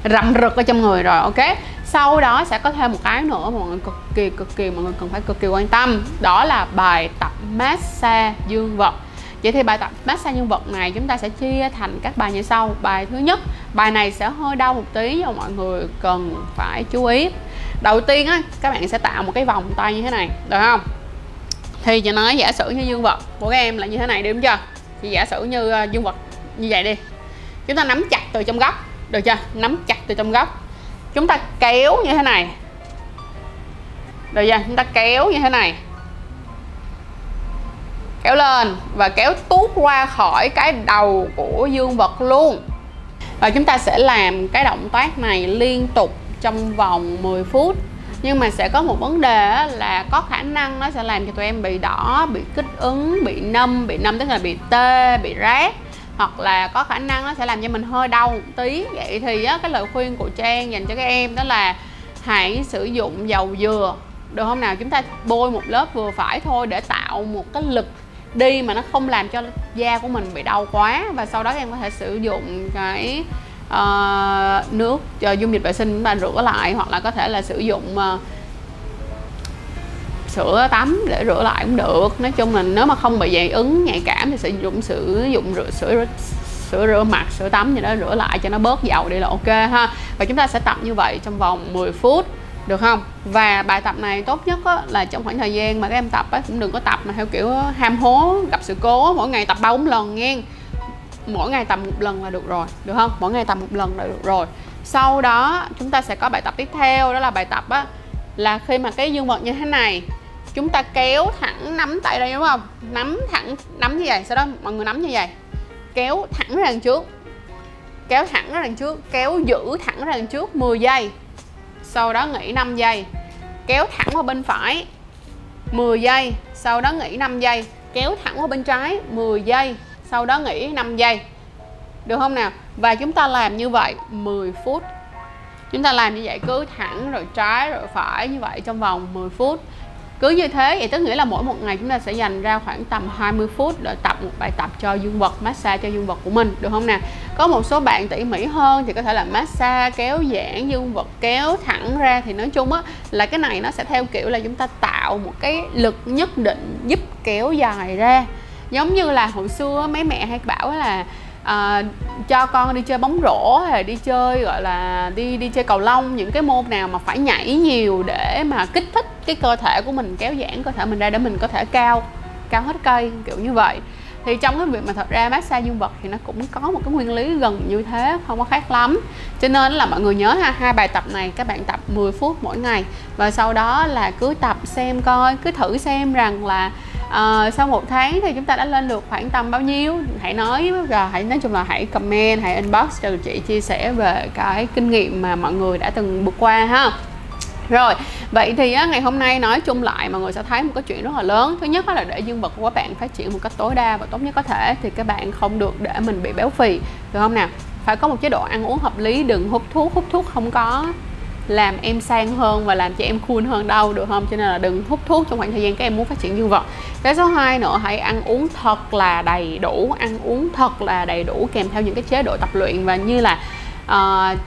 rậm 0.05 0.35
rực 0.41 0.57
ở 0.57 0.63
trong 0.63 0.81
người 0.81 1.03
rồi 1.03 1.19
ok? 1.19 1.59
Sau 1.91 2.21
đó 2.21 2.45
sẽ 2.45 2.59
có 2.59 2.73
thêm 2.73 2.93
một 2.93 2.99
cái 3.05 3.23
nữa 3.23 3.51
mà 3.51 3.59
mọi 3.59 3.69
người 3.69 3.79
cực 3.79 3.95
kỳ 4.15 4.31
cực 4.31 4.57
kỳ, 4.57 4.71
mọi 4.71 4.85
người 4.85 4.93
cần 5.01 5.09
phải 5.09 5.21
cực 5.21 5.41
kỳ 5.41 5.47
quan 5.47 5.69
tâm. 5.69 6.05
Đó 6.21 6.45
là 6.45 6.67
bài 6.75 7.09
tập 7.21 7.33
massage 7.53 8.35
dương 8.49 8.77
vật. 8.77 8.95
Vậy 9.43 9.53
thì 9.53 9.63
bài 9.63 9.79
tập 9.79 9.91
massage 10.05 10.37
dương 10.37 10.49
vật 10.49 10.69
này 10.69 10.91
chúng 10.91 11.07
ta 11.07 11.17
sẽ 11.17 11.29
chia 11.29 11.69
thành 11.79 12.01
các 12.03 12.17
bài 12.17 12.33
như 12.33 12.43
sau. 12.43 12.77
Bài 12.83 13.07
thứ 13.07 13.19
nhất, 13.19 13.41
bài 13.75 13.91
này 13.91 14.13
sẽ 14.13 14.31
hơi 14.31 14.57
đau 14.57 14.75
một 14.75 14.85
tí 14.93 15.23
và 15.23 15.33
mọi 15.33 15.53
người 15.53 15.87
cần 16.01 16.45
phải 16.57 16.85
chú 16.91 17.05
ý. 17.05 17.31
Đầu 17.83 18.01
tiên 18.01 18.27
á, 18.27 18.43
các 18.61 18.71
bạn 18.71 18.89
sẽ 18.89 18.99
tạo 18.99 19.23
một 19.23 19.33
cái 19.35 19.45
vòng 19.45 19.73
tay 19.77 19.95
như 19.95 20.03
thế 20.03 20.11
này, 20.11 20.29
được 20.49 20.59
không? 20.61 20.81
Thì 21.85 22.01
chị 22.01 22.13
nói 22.13 22.37
giả 22.37 22.53
sử 22.53 22.71
như 22.71 22.83
dương 22.83 23.03
vật 23.03 23.19
của 23.41 23.51
các 23.51 23.57
em 23.57 23.79
là 23.79 23.87
như 23.87 23.99
thế 23.99 24.07
này 24.07 24.23
đi 24.23 24.33
đúng 24.33 24.43
chưa? 24.43 24.59
Thì 25.03 25.11
giả 25.11 25.25
sử 25.25 25.45
như 25.45 25.71
ờ, 25.71 25.85
dương 25.85 26.03
vật 26.03 26.17
như 26.57 26.67
vậy 26.71 26.85
đi. 26.85 26.95
Chúng 27.67 27.77
ta 27.77 27.85
nắm 27.85 28.05
chặt 28.11 28.21
từ 28.33 28.43
trong 28.43 28.59
góc, 28.59 28.75
được 29.11 29.21
chưa? 29.21 29.37
Nắm 29.55 29.77
chặt 29.87 29.97
từ 30.07 30.15
trong 30.15 30.33
góc 30.33 30.68
chúng 31.15 31.27
ta 31.27 31.39
kéo 31.61 31.97
như 32.05 32.13
thế 32.13 32.23
này. 32.23 32.49
Được 34.33 34.43
chưa? 34.47 34.59
Chúng 34.67 34.77
ta 34.77 34.85
kéo 34.85 35.31
như 35.31 35.39
thế 35.39 35.51
này. 35.51 35.75
Kéo 38.23 38.35
lên 38.35 38.77
và 38.97 39.09
kéo 39.09 39.33
tuốt 39.49 39.71
qua 39.75 40.07
khỏi 40.07 40.49
cái 40.49 40.73
đầu 40.73 41.29
của 41.37 41.67
dương 41.67 41.97
vật 41.97 42.21
luôn. 42.21 42.61
Và 43.41 43.51
chúng 43.51 43.65
ta 43.65 43.79
sẽ 43.79 43.99
làm 43.99 44.49
cái 44.49 44.65
động 44.65 44.89
tác 44.93 45.19
này 45.19 45.47
liên 45.47 45.89
tục 45.95 46.15
trong 46.41 46.73
vòng 46.73 47.17
10 47.23 47.45
phút. 47.45 47.77
Nhưng 48.23 48.39
mà 48.39 48.51
sẽ 48.51 48.69
có 48.69 48.83
một 48.83 48.97
vấn 49.01 49.21
đề 49.21 49.67
là 49.67 50.05
có 50.11 50.21
khả 50.21 50.43
năng 50.43 50.81
nó 50.81 50.91
sẽ 50.91 51.03
làm 51.03 51.27
cho 51.27 51.33
tụi 51.33 51.45
em 51.45 51.63
bị 51.63 51.79
đỏ, 51.79 52.27
bị 52.33 52.41
kích 52.55 52.65
ứng, 52.77 53.25
bị 53.25 53.41
nâm 53.41 53.87
bị 53.87 53.99
nâm, 53.99 54.19
tức 54.19 54.29
là 54.29 54.39
bị 54.39 54.59
tê, 54.71 55.17
bị 55.17 55.35
rát 55.41 55.73
hoặc 56.19 56.41
là 56.41 56.69
có 56.69 56.85
khả 56.85 56.99
năng 56.99 57.25
nó 57.25 57.35
sẽ 57.35 57.47
làm 57.47 57.63
cho 57.63 57.69
mình 57.69 57.83
hơi 57.83 58.09
đau 58.09 58.31
một 58.31 58.41
tí. 58.57 58.85
Vậy 58.95 59.21
thì 59.21 59.45
á, 59.45 59.59
cái 59.63 59.71
lời 59.71 59.85
khuyên 59.93 60.17
của 60.17 60.29
trang 60.37 60.73
dành 60.73 60.87
cho 60.87 60.95
các 60.95 61.03
em 61.03 61.35
đó 61.35 61.45
là 61.45 61.77
hãy 62.23 62.65
sử 62.65 62.85
dụng 62.85 63.29
dầu 63.29 63.57
dừa. 63.61 63.95
Được 64.33 64.45
không 64.45 64.61
nào? 64.61 64.77
Chúng 64.77 64.91
ta 64.91 65.03
bôi 65.25 65.51
một 65.51 65.63
lớp 65.67 65.95
vừa 65.95 66.11
phải 66.11 66.41
thôi 66.41 66.67
để 66.67 66.81
tạo 66.81 67.23
một 67.23 67.53
cái 67.53 67.63
lực 67.63 67.87
đi 68.35 68.63
mà 68.63 68.75
nó 68.75 68.83
không 68.93 69.09
làm 69.09 69.29
cho 69.29 69.43
da 69.75 69.99
của 69.99 70.09
mình 70.09 70.31
bị 70.35 70.43
đau 70.43 70.67
quá. 70.73 71.05
Và 71.15 71.27
sau 71.27 71.43
đó 71.43 71.51
em 71.51 71.71
có 71.71 71.77
thể 71.77 71.91
sử 71.91 72.17
dụng 72.17 72.71
cái 72.75 73.25
uh, 73.67 74.73
nước 74.73 75.01
cho 75.21 75.33
dung 75.33 75.53
dịch 75.53 75.63
vệ 75.63 75.73
sinh 75.73 75.93
chúng 75.93 76.05
ta 76.05 76.17
rửa 76.17 76.43
lại 76.43 76.73
hoặc 76.73 76.91
là 76.91 77.01
có 77.01 77.11
thể 77.11 77.29
là 77.29 77.43
sử 77.43 77.59
dụng 77.59 77.97
uh, 77.97 78.21
sữa 80.39 80.69
tắm 80.71 81.01
để 81.09 81.25
rửa 81.27 81.43
lại 81.43 81.65
cũng 81.65 81.77
được. 81.77 82.21
Nói 82.21 82.33
chung 82.33 82.55
là 82.55 82.63
nếu 82.63 82.87
mà 82.87 82.95
không 82.95 83.19
bị 83.19 83.31
dị 83.31 83.49
ứng 83.49 83.85
nhạy 83.85 84.03
cảm 84.05 84.31
thì 84.31 84.37
sử 84.37 84.49
dụng 84.49 84.83
sử 84.83 85.27
dụng 85.31 85.55
rửa 85.55 85.71
sữa 85.71 86.05
sữa 86.71 86.87
rửa 86.87 87.05
mặt 87.05 87.27
sữa 87.31 87.49
tắm 87.49 87.75
gì 87.75 87.81
đó 87.81 87.97
rửa 87.97 88.15
lại 88.15 88.39
cho 88.39 88.49
nó 88.49 88.59
bớt 88.59 88.83
dầu 88.83 89.09
đi 89.09 89.19
là 89.19 89.29
ok 89.29 89.47
ha. 89.47 89.93
Và 90.19 90.25
chúng 90.25 90.37
ta 90.37 90.47
sẽ 90.47 90.59
tập 90.59 90.77
như 90.83 90.95
vậy 90.95 91.21
trong 91.25 91.39
vòng 91.39 91.73
10 91.73 91.93
phút 91.93 92.27
được 92.67 92.81
không? 92.81 93.03
Và 93.25 93.63
bài 93.63 93.81
tập 93.81 93.95
này 93.99 94.23
tốt 94.23 94.47
nhất 94.47 94.59
á, 94.65 94.83
là 94.89 95.05
trong 95.05 95.25
khoảng 95.25 95.39
thời 95.39 95.55
gian 95.55 95.81
mà 95.81 95.89
các 95.89 95.95
em 95.95 96.11
tập 96.11 96.27
á, 96.31 96.43
cũng 96.49 96.61
đừng 96.61 96.73
có 96.73 96.81
tập 96.81 97.01
mà 97.05 97.13
theo 97.17 97.27
kiểu 97.27 97.51
ham 97.79 97.97
hố 97.97 98.37
gặp 98.51 98.61
sự 98.63 98.77
cố 98.81 99.15
mỗi 99.15 99.29
ngày 99.29 99.47
tập 99.47 99.57
ba 99.61 99.73
bốn 99.73 99.87
lần 99.87 100.15
nghe. 100.15 100.39
Mỗi 101.27 101.51
ngày 101.51 101.65
tập 101.65 101.79
một 101.85 102.01
lần 102.01 102.25
là 102.25 102.31
được 102.31 102.49
rồi 102.49 102.67
được 102.85 102.95
không? 102.95 103.11
Mỗi 103.21 103.33
ngày 103.33 103.45
tập 103.45 103.59
một 103.61 103.67
lần 103.71 103.97
là 103.97 104.05
được 104.05 104.23
rồi. 104.25 104.47
Sau 104.85 105.21
đó 105.21 105.67
chúng 105.79 105.91
ta 105.91 106.03
sẽ 106.03 106.17
có 106.17 106.29
bài 106.29 106.43
tập 106.43 106.55
tiếp 106.57 106.69
theo 106.75 107.13
đó 107.13 107.21
là 107.21 107.31
bài 107.31 107.45
tập 107.45 107.65
á 107.69 107.87
là 108.37 108.59
khi 108.59 108.79
mà 108.79 108.91
cái 108.91 109.13
dương 109.13 109.27
vật 109.27 109.43
như 109.43 109.53
thế 109.53 109.65
này 109.65 110.03
chúng 110.55 110.69
ta 110.69 110.83
kéo 110.83 111.27
thẳng 111.41 111.77
nắm 111.77 112.01
tay 112.03 112.21
đây 112.21 112.33
đúng 112.33 112.43
không? 112.43 112.61
Nắm 112.93 113.21
thẳng, 113.33 113.57
nắm 113.79 113.99
như 113.99 114.05
vậy, 114.07 114.25
sau 114.25 114.37
đó 114.37 114.47
mọi 114.63 114.73
người 114.73 114.85
nắm 114.85 115.03
như 115.03 115.09
vậy. 115.13 115.29
Kéo 115.95 116.27
thẳng 116.31 116.57
ra 116.57 116.65
đằng 116.65 116.81
trước. 116.81 117.05
Kéo 118.09 118.27
thẳng 118.27 118.53
ra 118.53 118.63
đằng 118.63 118.77
trước, 118.77 119.01
kéo 119.11 119.41
giữ 119.47 119.77
thẳng 119.85 120.05
ra 120.05 120.13
đằng 120.13 120.27
trước 120.27 120.57
10 120.57 120.81
giây. 120.81 121.11
Sau 121.83 122.13
đó 122.13 122.27
nghỉ 122.27 122.53
5 122.53 122.77
giây. 122.77 123.05
Kéo 123.67 123.87
thẳng 123.97 124.09
qua 124.13 124.23
bên 124.23 124.43
phải 124.43 124.87
10 125.73 126.01
giây. 126.01 126.33
Sau 126.55 126.81
đó 126.81 126.93
nghỉ 126.93 127.17
5 127.17 127.41
giây. 127.41 127.65
Kéo 127.93 128.17
thẳng 128.25 128.41
qua 128.41 128.47
bên 128.47 128.65
trái 128.65 128.99
10 129.11 129.43
giây. 129.43 129.77
Sau 130.11 130.27
đó 130.27 130.39
nghỉ 130.39 130.67
5 130.67 130.97
giây. 130.97 131.21
Được 132.07 132.19
không 132.19 132.35
nào? 132.35 132.51
Và 132.77 132.95
chúng 132.95 133.13
ta 133.13 133.29
làm 133.29 133.57
như 133.57 133.69
vậy 133.69 133.95
10 134.11 134.53
phút. 134.65 134.83
Chúng 135.73 135.83
ta 135.83 135.93
làm 135.93 136.15
như 136.15 136.23
vậy, 136.25 136.41
cứ 136.47 136.67
thẳng, 136.77 137.13
rồi 137.13 137.27
trái, 137.35 137.71
rồi 137.71 137.87
phải 137.95 138.29
như 138.29 138.39
vậy 138.41 138.61
trong 138.61 138.81
vòng 138.81 139.07
10 139.13 139.31
phút 139.31 139.65
cứ 140.21 140.31
như 140.31 140.49
thế, 140.49 140.77
vậy 140.79 140.89
tức 140.89 140.99
nghĩa 140.99 141.15
là 141.15 141.25
mỗi 141.25 141.43
một 141.43 141.63
ngày 141.63 141.77
chúng 141.77 141.89
ta 141.89 141.99
sẽ 141.99 142.13
dành 142.13 142.43
ra 142.43 142.59
khoảng 142.59 142.85
tầm 142.85 143.09
20 143.19 143.47
phút 143.57 143.83
để 143.83 143.97
tập 144.03 144.17
một 144.23 144.31
bài 144.39 144.51
tập 144.57 144.71
cho 144.81 144.95
dương 144.95 145.19
vật 145.19 145.43
massage 145.43 145.79
cho 145.83 145.89
dương 145.89 146.07
vật 146.07 146.19
của 146.25 146.31
mình, 146.31 146.55
được 146.61 146.69
không 146.71 146.87
nè? 146.87 147.01
Có 147.37 147.47
một 147.47 147.67
số 147.67 147.81
bạn 147.81 148.09
tỉ 148.09 148.25
mỉ 148.25 148.45
hơn 148.45 148.85
thì 148.87 148.93
có 148.93 149.03
thể 149.03 149.13
là 149.13 149.25
massage, 149.25 149.91
kéo 149.97 150.19
giãn, 150.33 150.69
dương 150.69 150.93
vật 150.93 151.07
kéo 151.21 151.57
thẳng 151.67 151.99
ra. 151.99 152.21
Thì 152.21 152.33
nói 152.33 152.51
chung 152.51 152.73
á, 152.73 152.83
là 153.11 153.27
cái 153.27 153.39
này 153.39 153.61
nó 153.61 153.71
sẽ 153.71 153.85
theo 153.85 154.05
kiểu 154.05 154.29
là 154.29 154.39
chúng 154.41 154.55
ta 154.55 154.67
tạo 154.67 155.19
một 155.19 155.33
cái 155.41 155.63
lực 155.75 155.97
nhất 156.05 156.39
định 156.39 156.79
giúp 156.87 157.01
kéo 157.25 157.53
dài 157.53 157.97
ra. 157.97 158.27
Giống 158.71 158.95
như 158.95 159.11
là 159.11 159.27
hồi 159.27 159.49
xưa 159.49 159.89
mấy 159.91 160.05
mẹ 160.05 160.27
hay 160.27 160.41
bảo 160.45 160.73
là 160.73 161.05
à, 161.43 161.83
cho 162.29 162.47
con 162.47 162.75
đi 162.75 162.83
chơi 162.83 162.99
bóng 162.99 163.21
rổ 163.23 163.59
hay 163.59 163.85
đi 163.85 163.97
chơi 163.97 164.43
gọi 164.43 164.63
là 164.63 165.11
đi 165.15 165.37
đi 165.37 165.49
chơi 165.49 165.65
cầu 165.65 165.79
lông 165.79 166.17
những 166.17 166.31
cái 166.31 166.43
môn 166.43 166.65
nào 166.71 166.89
mà 166.89 166.99
phải 166.99 167.19
nhảy 167.19 167.55
nhiều 167.55 168.03
để 168.07 168.45
mà 168.47 168.67
kích 168.67 168.85
thích 168.95 169.07
cái 169.27 169.37
cơ 169.37 169.57
thể 169.57 169.83
của 169.83 169.93
mình 169.93 170.17
kéo 170.17 170.35
giãn 170.41 170.63
cơ 170.63 170.71
thể 170.71 170.85
mình 170.85 170.99
ra 170.99 171.11
để 171.11 171.19
mình 171.19 171.39
có 171.41 171.49
thể 171.49 171.65
cao 171.65 172.03
cao 172.51 172.63
hết 172.63 172.77
cây 172.83 173.13
kiểu 173.25 173.37
như 173.39 173.53
vậy. 173.53 173.81
Thì 174.25 174.37
trong 174.37 174.59
cái 174.59 174.67
việc 174.67 174.87
mà 174.87 174.93
thật 174.93 175.11
ra 175.11 175.29
massage 175.29 175.67
dương 175.67 175.79
vật 175.79 175.93
thì 176.03 176.09
nó 176.09 176.19
cũng 176.25 176.47
có 176.47 176.61
một 176.61 176.81
cái 176.85 176.93
nguyên 176.93 177.15
lý 177.15 177.35
gần 177.39 177.63
như 177.69 177.83
thế 177.83 178.19
không 178.27 178.39
có 178.39 178.45
khác 178.45 178.71
lắm. 178.71 179.01
Cho 179.41 179.49
nên 179.49 179.73
là 179.73 179.87
mọi 179.87 180.01
người 180.01 180.15
nhớ 180.15 180.35
ha 180.35 180.51
hai 180.51 180.73
bài 180.73 180.89
tập 180.89 181.05
này 181.13 181.33
các 181.37 181.47
bạn 181.47 181.65
tập 181.65 181.81
10 181.89 182.13
phút 182.13 182.37
mỗi 182.43 182.57
ngày 182.57 182.85
và 183.17 183.31
sau 183.31 183.53
đó 183.53 183.87
là 183.87 184.11
cứ 184.11 184.35
tập 184.41 184.57
xem 184.65 185.03
coi 185.03 185.37
cứ 185.37 185.51
thử 185.51 185.79
xem 185.79 186.13
rằng 186.13 186.47
là 186.47 186.71
à, 187.11 187.51
sau 187.51 187.67
một 187.67 187.89
tháng 187.89 188.21
thì 188.23 188.33
chúng 188.33 188.45
ta 188.45 188.57
đã 188.57 188.65
lên 188.65 188.89
được 188.89 189.05
khoảng 189.09 189.31
tầm 189.31 189.51
bao 189.51 189.61
nhiêu? 189.61 189.97
Hãy 190.21 190.35
nói 190.35 190.73
và 190.73 191.09
hãy 191.09 191.25
nói 191.25 191.39
chung 191.43 191.53
là 191.53 191.63
hãy 191.63 191.87
comment 191.87 192.43
hãy 192.43 192.57
inbox 192.57 193.03
cho 193.03 193.11
chị 193.25 193.41
chia 193.47 193.61
sẻ 193.61 193.93
về 193.93 194.29
cái 194.35 194.69
kinh 194.75 194.91
nghiệm 194.91 195.23
mà 195.23 195.37
mọi 195.37 195.53
người 195.53 195.79
đã 195.79 195.91
từng 195.91 196.25
vượt 196.25 196.35
qua 196.39 196.65
ha. 196.65 196.93
Rồi, 197.69 197.95
vậy 198.33 198.55
thì 198.57 198.73
á, 198.73 198.87
ngày 198.87 199.01
hôm 199.01 199.19
nay 199.19 199.39
nói 199.39 199.61
chung 199.61 199.83
lại 199.83 200.09
mọi 200.09 200.21
người 200.21 200.33
sẽ 200.33 200.43
thấy 200.43 200.63
một 200.63 200.71
cái 200.75 200.83
chuyện 200.83 201.05
rất 201.05 201.11
là 201.17 201.23
lớn. 201.23 201.57
Thứ 201.61 201.67
nhất 201.67 201.89
là 201.89 202.05
để 202.05 202.21
dương 202.21 202.41
vật 202.41 202.53
của 202.57 202.65
các 202.65 202.75
bạn 202.75 202.95
phát 202.95 203.15
triển 203.15 203.33
một 203.33 203.39
cách 203.43 203.53
tối 203.57 203.75
đa 203.75 203.97
và 203.97 204.07
tốt 204.07 204.23
nhất 204.23 204.35
có 204.35 204.43
thể 204.43 204.75
Thì 204.83 204.91
các 204.91 205.07
bạn 205.07 205.33
không 205.33 205.59
được 205.59 205.81
để 205.81 205.93
mình 206.01 206.23
bị 206.23 206.33
béo 206.33 206.51
phì, 206.51 206.81
được 207.13 207.21
không 207.21 207.35
nào? 207.35 207.49
Phải 207.85 207.97
có 207.97 208.09
một 208.09 208.21
chế 208.21 208.29
độ 208.29 208.43
ăn 208.43 208.65
uống 208.65 208.79
hợp 208.79 208.99
lý, 208.99 209.23
đừng 209.23 209.49
hút 209.49 209.63
thuốc, 209.73 209.95
hút 209.95 210.05
thuốc 210.11 210.27
không 210.27 210.51
có 210.51 210.87
làm 211.49 211.77
em 211.83 212.01
sang 212.01 212.37
hơn 212.37 212.67
và 212.67 212.75
làm 212.75 212.95
cho 212.95 213.05
em 213.05 213.19
cool 213.29 213.45
hơn 213.45 213.67
đâu 213.67 213.93
được 213.93 214.09
không? 214.09 214.27
Cho 214.31 214.37
nên 214.37 214.47
là 214.47 214.59
đừng 214.59 214.85
hút 214.89 215.01
thuốc 215.07 215.27
trong 215.31 215.39
khoảng 215.39 215.53
thời 215.53 215.63
gian 215.63 215.77
các 215.77 215.85
em 215.85 215.97
muốn 215.97 216.07
phát 216.07 216.19
triển 216.19 216.37
dương 216.37 216.49
vật. 216.49 216.63
Cái 217.03 217.15
số 217.15 217.25
2 217.25 217.59
nữa 217.59 217.81
hãy 217.83 217.99
ăn 217.99 218.23
uống 218.25 218.49
thật 218.63 218.95
là 218.95 219.23
đầy 219.23 219.59
đủ 219.59 219.97
ăn 219.99 220.19
uống 220.25 220.49
thật 220.53 220.83
là 220.83 221.05
đầy 221.05 221.25
đủ 221.25 221.49
kèm 221.53 221.69
theo 221.73 221.83
những 221.83 221.95
cái 221.95 222.05
chế 222.11 222.23
độ 222.23 222.37
tập 222.37 222.49
luyện 222.53 222.85
và 222.85 222.97
như 222.97 223.21
là 223.21 223.39
uh, 223.87 224.39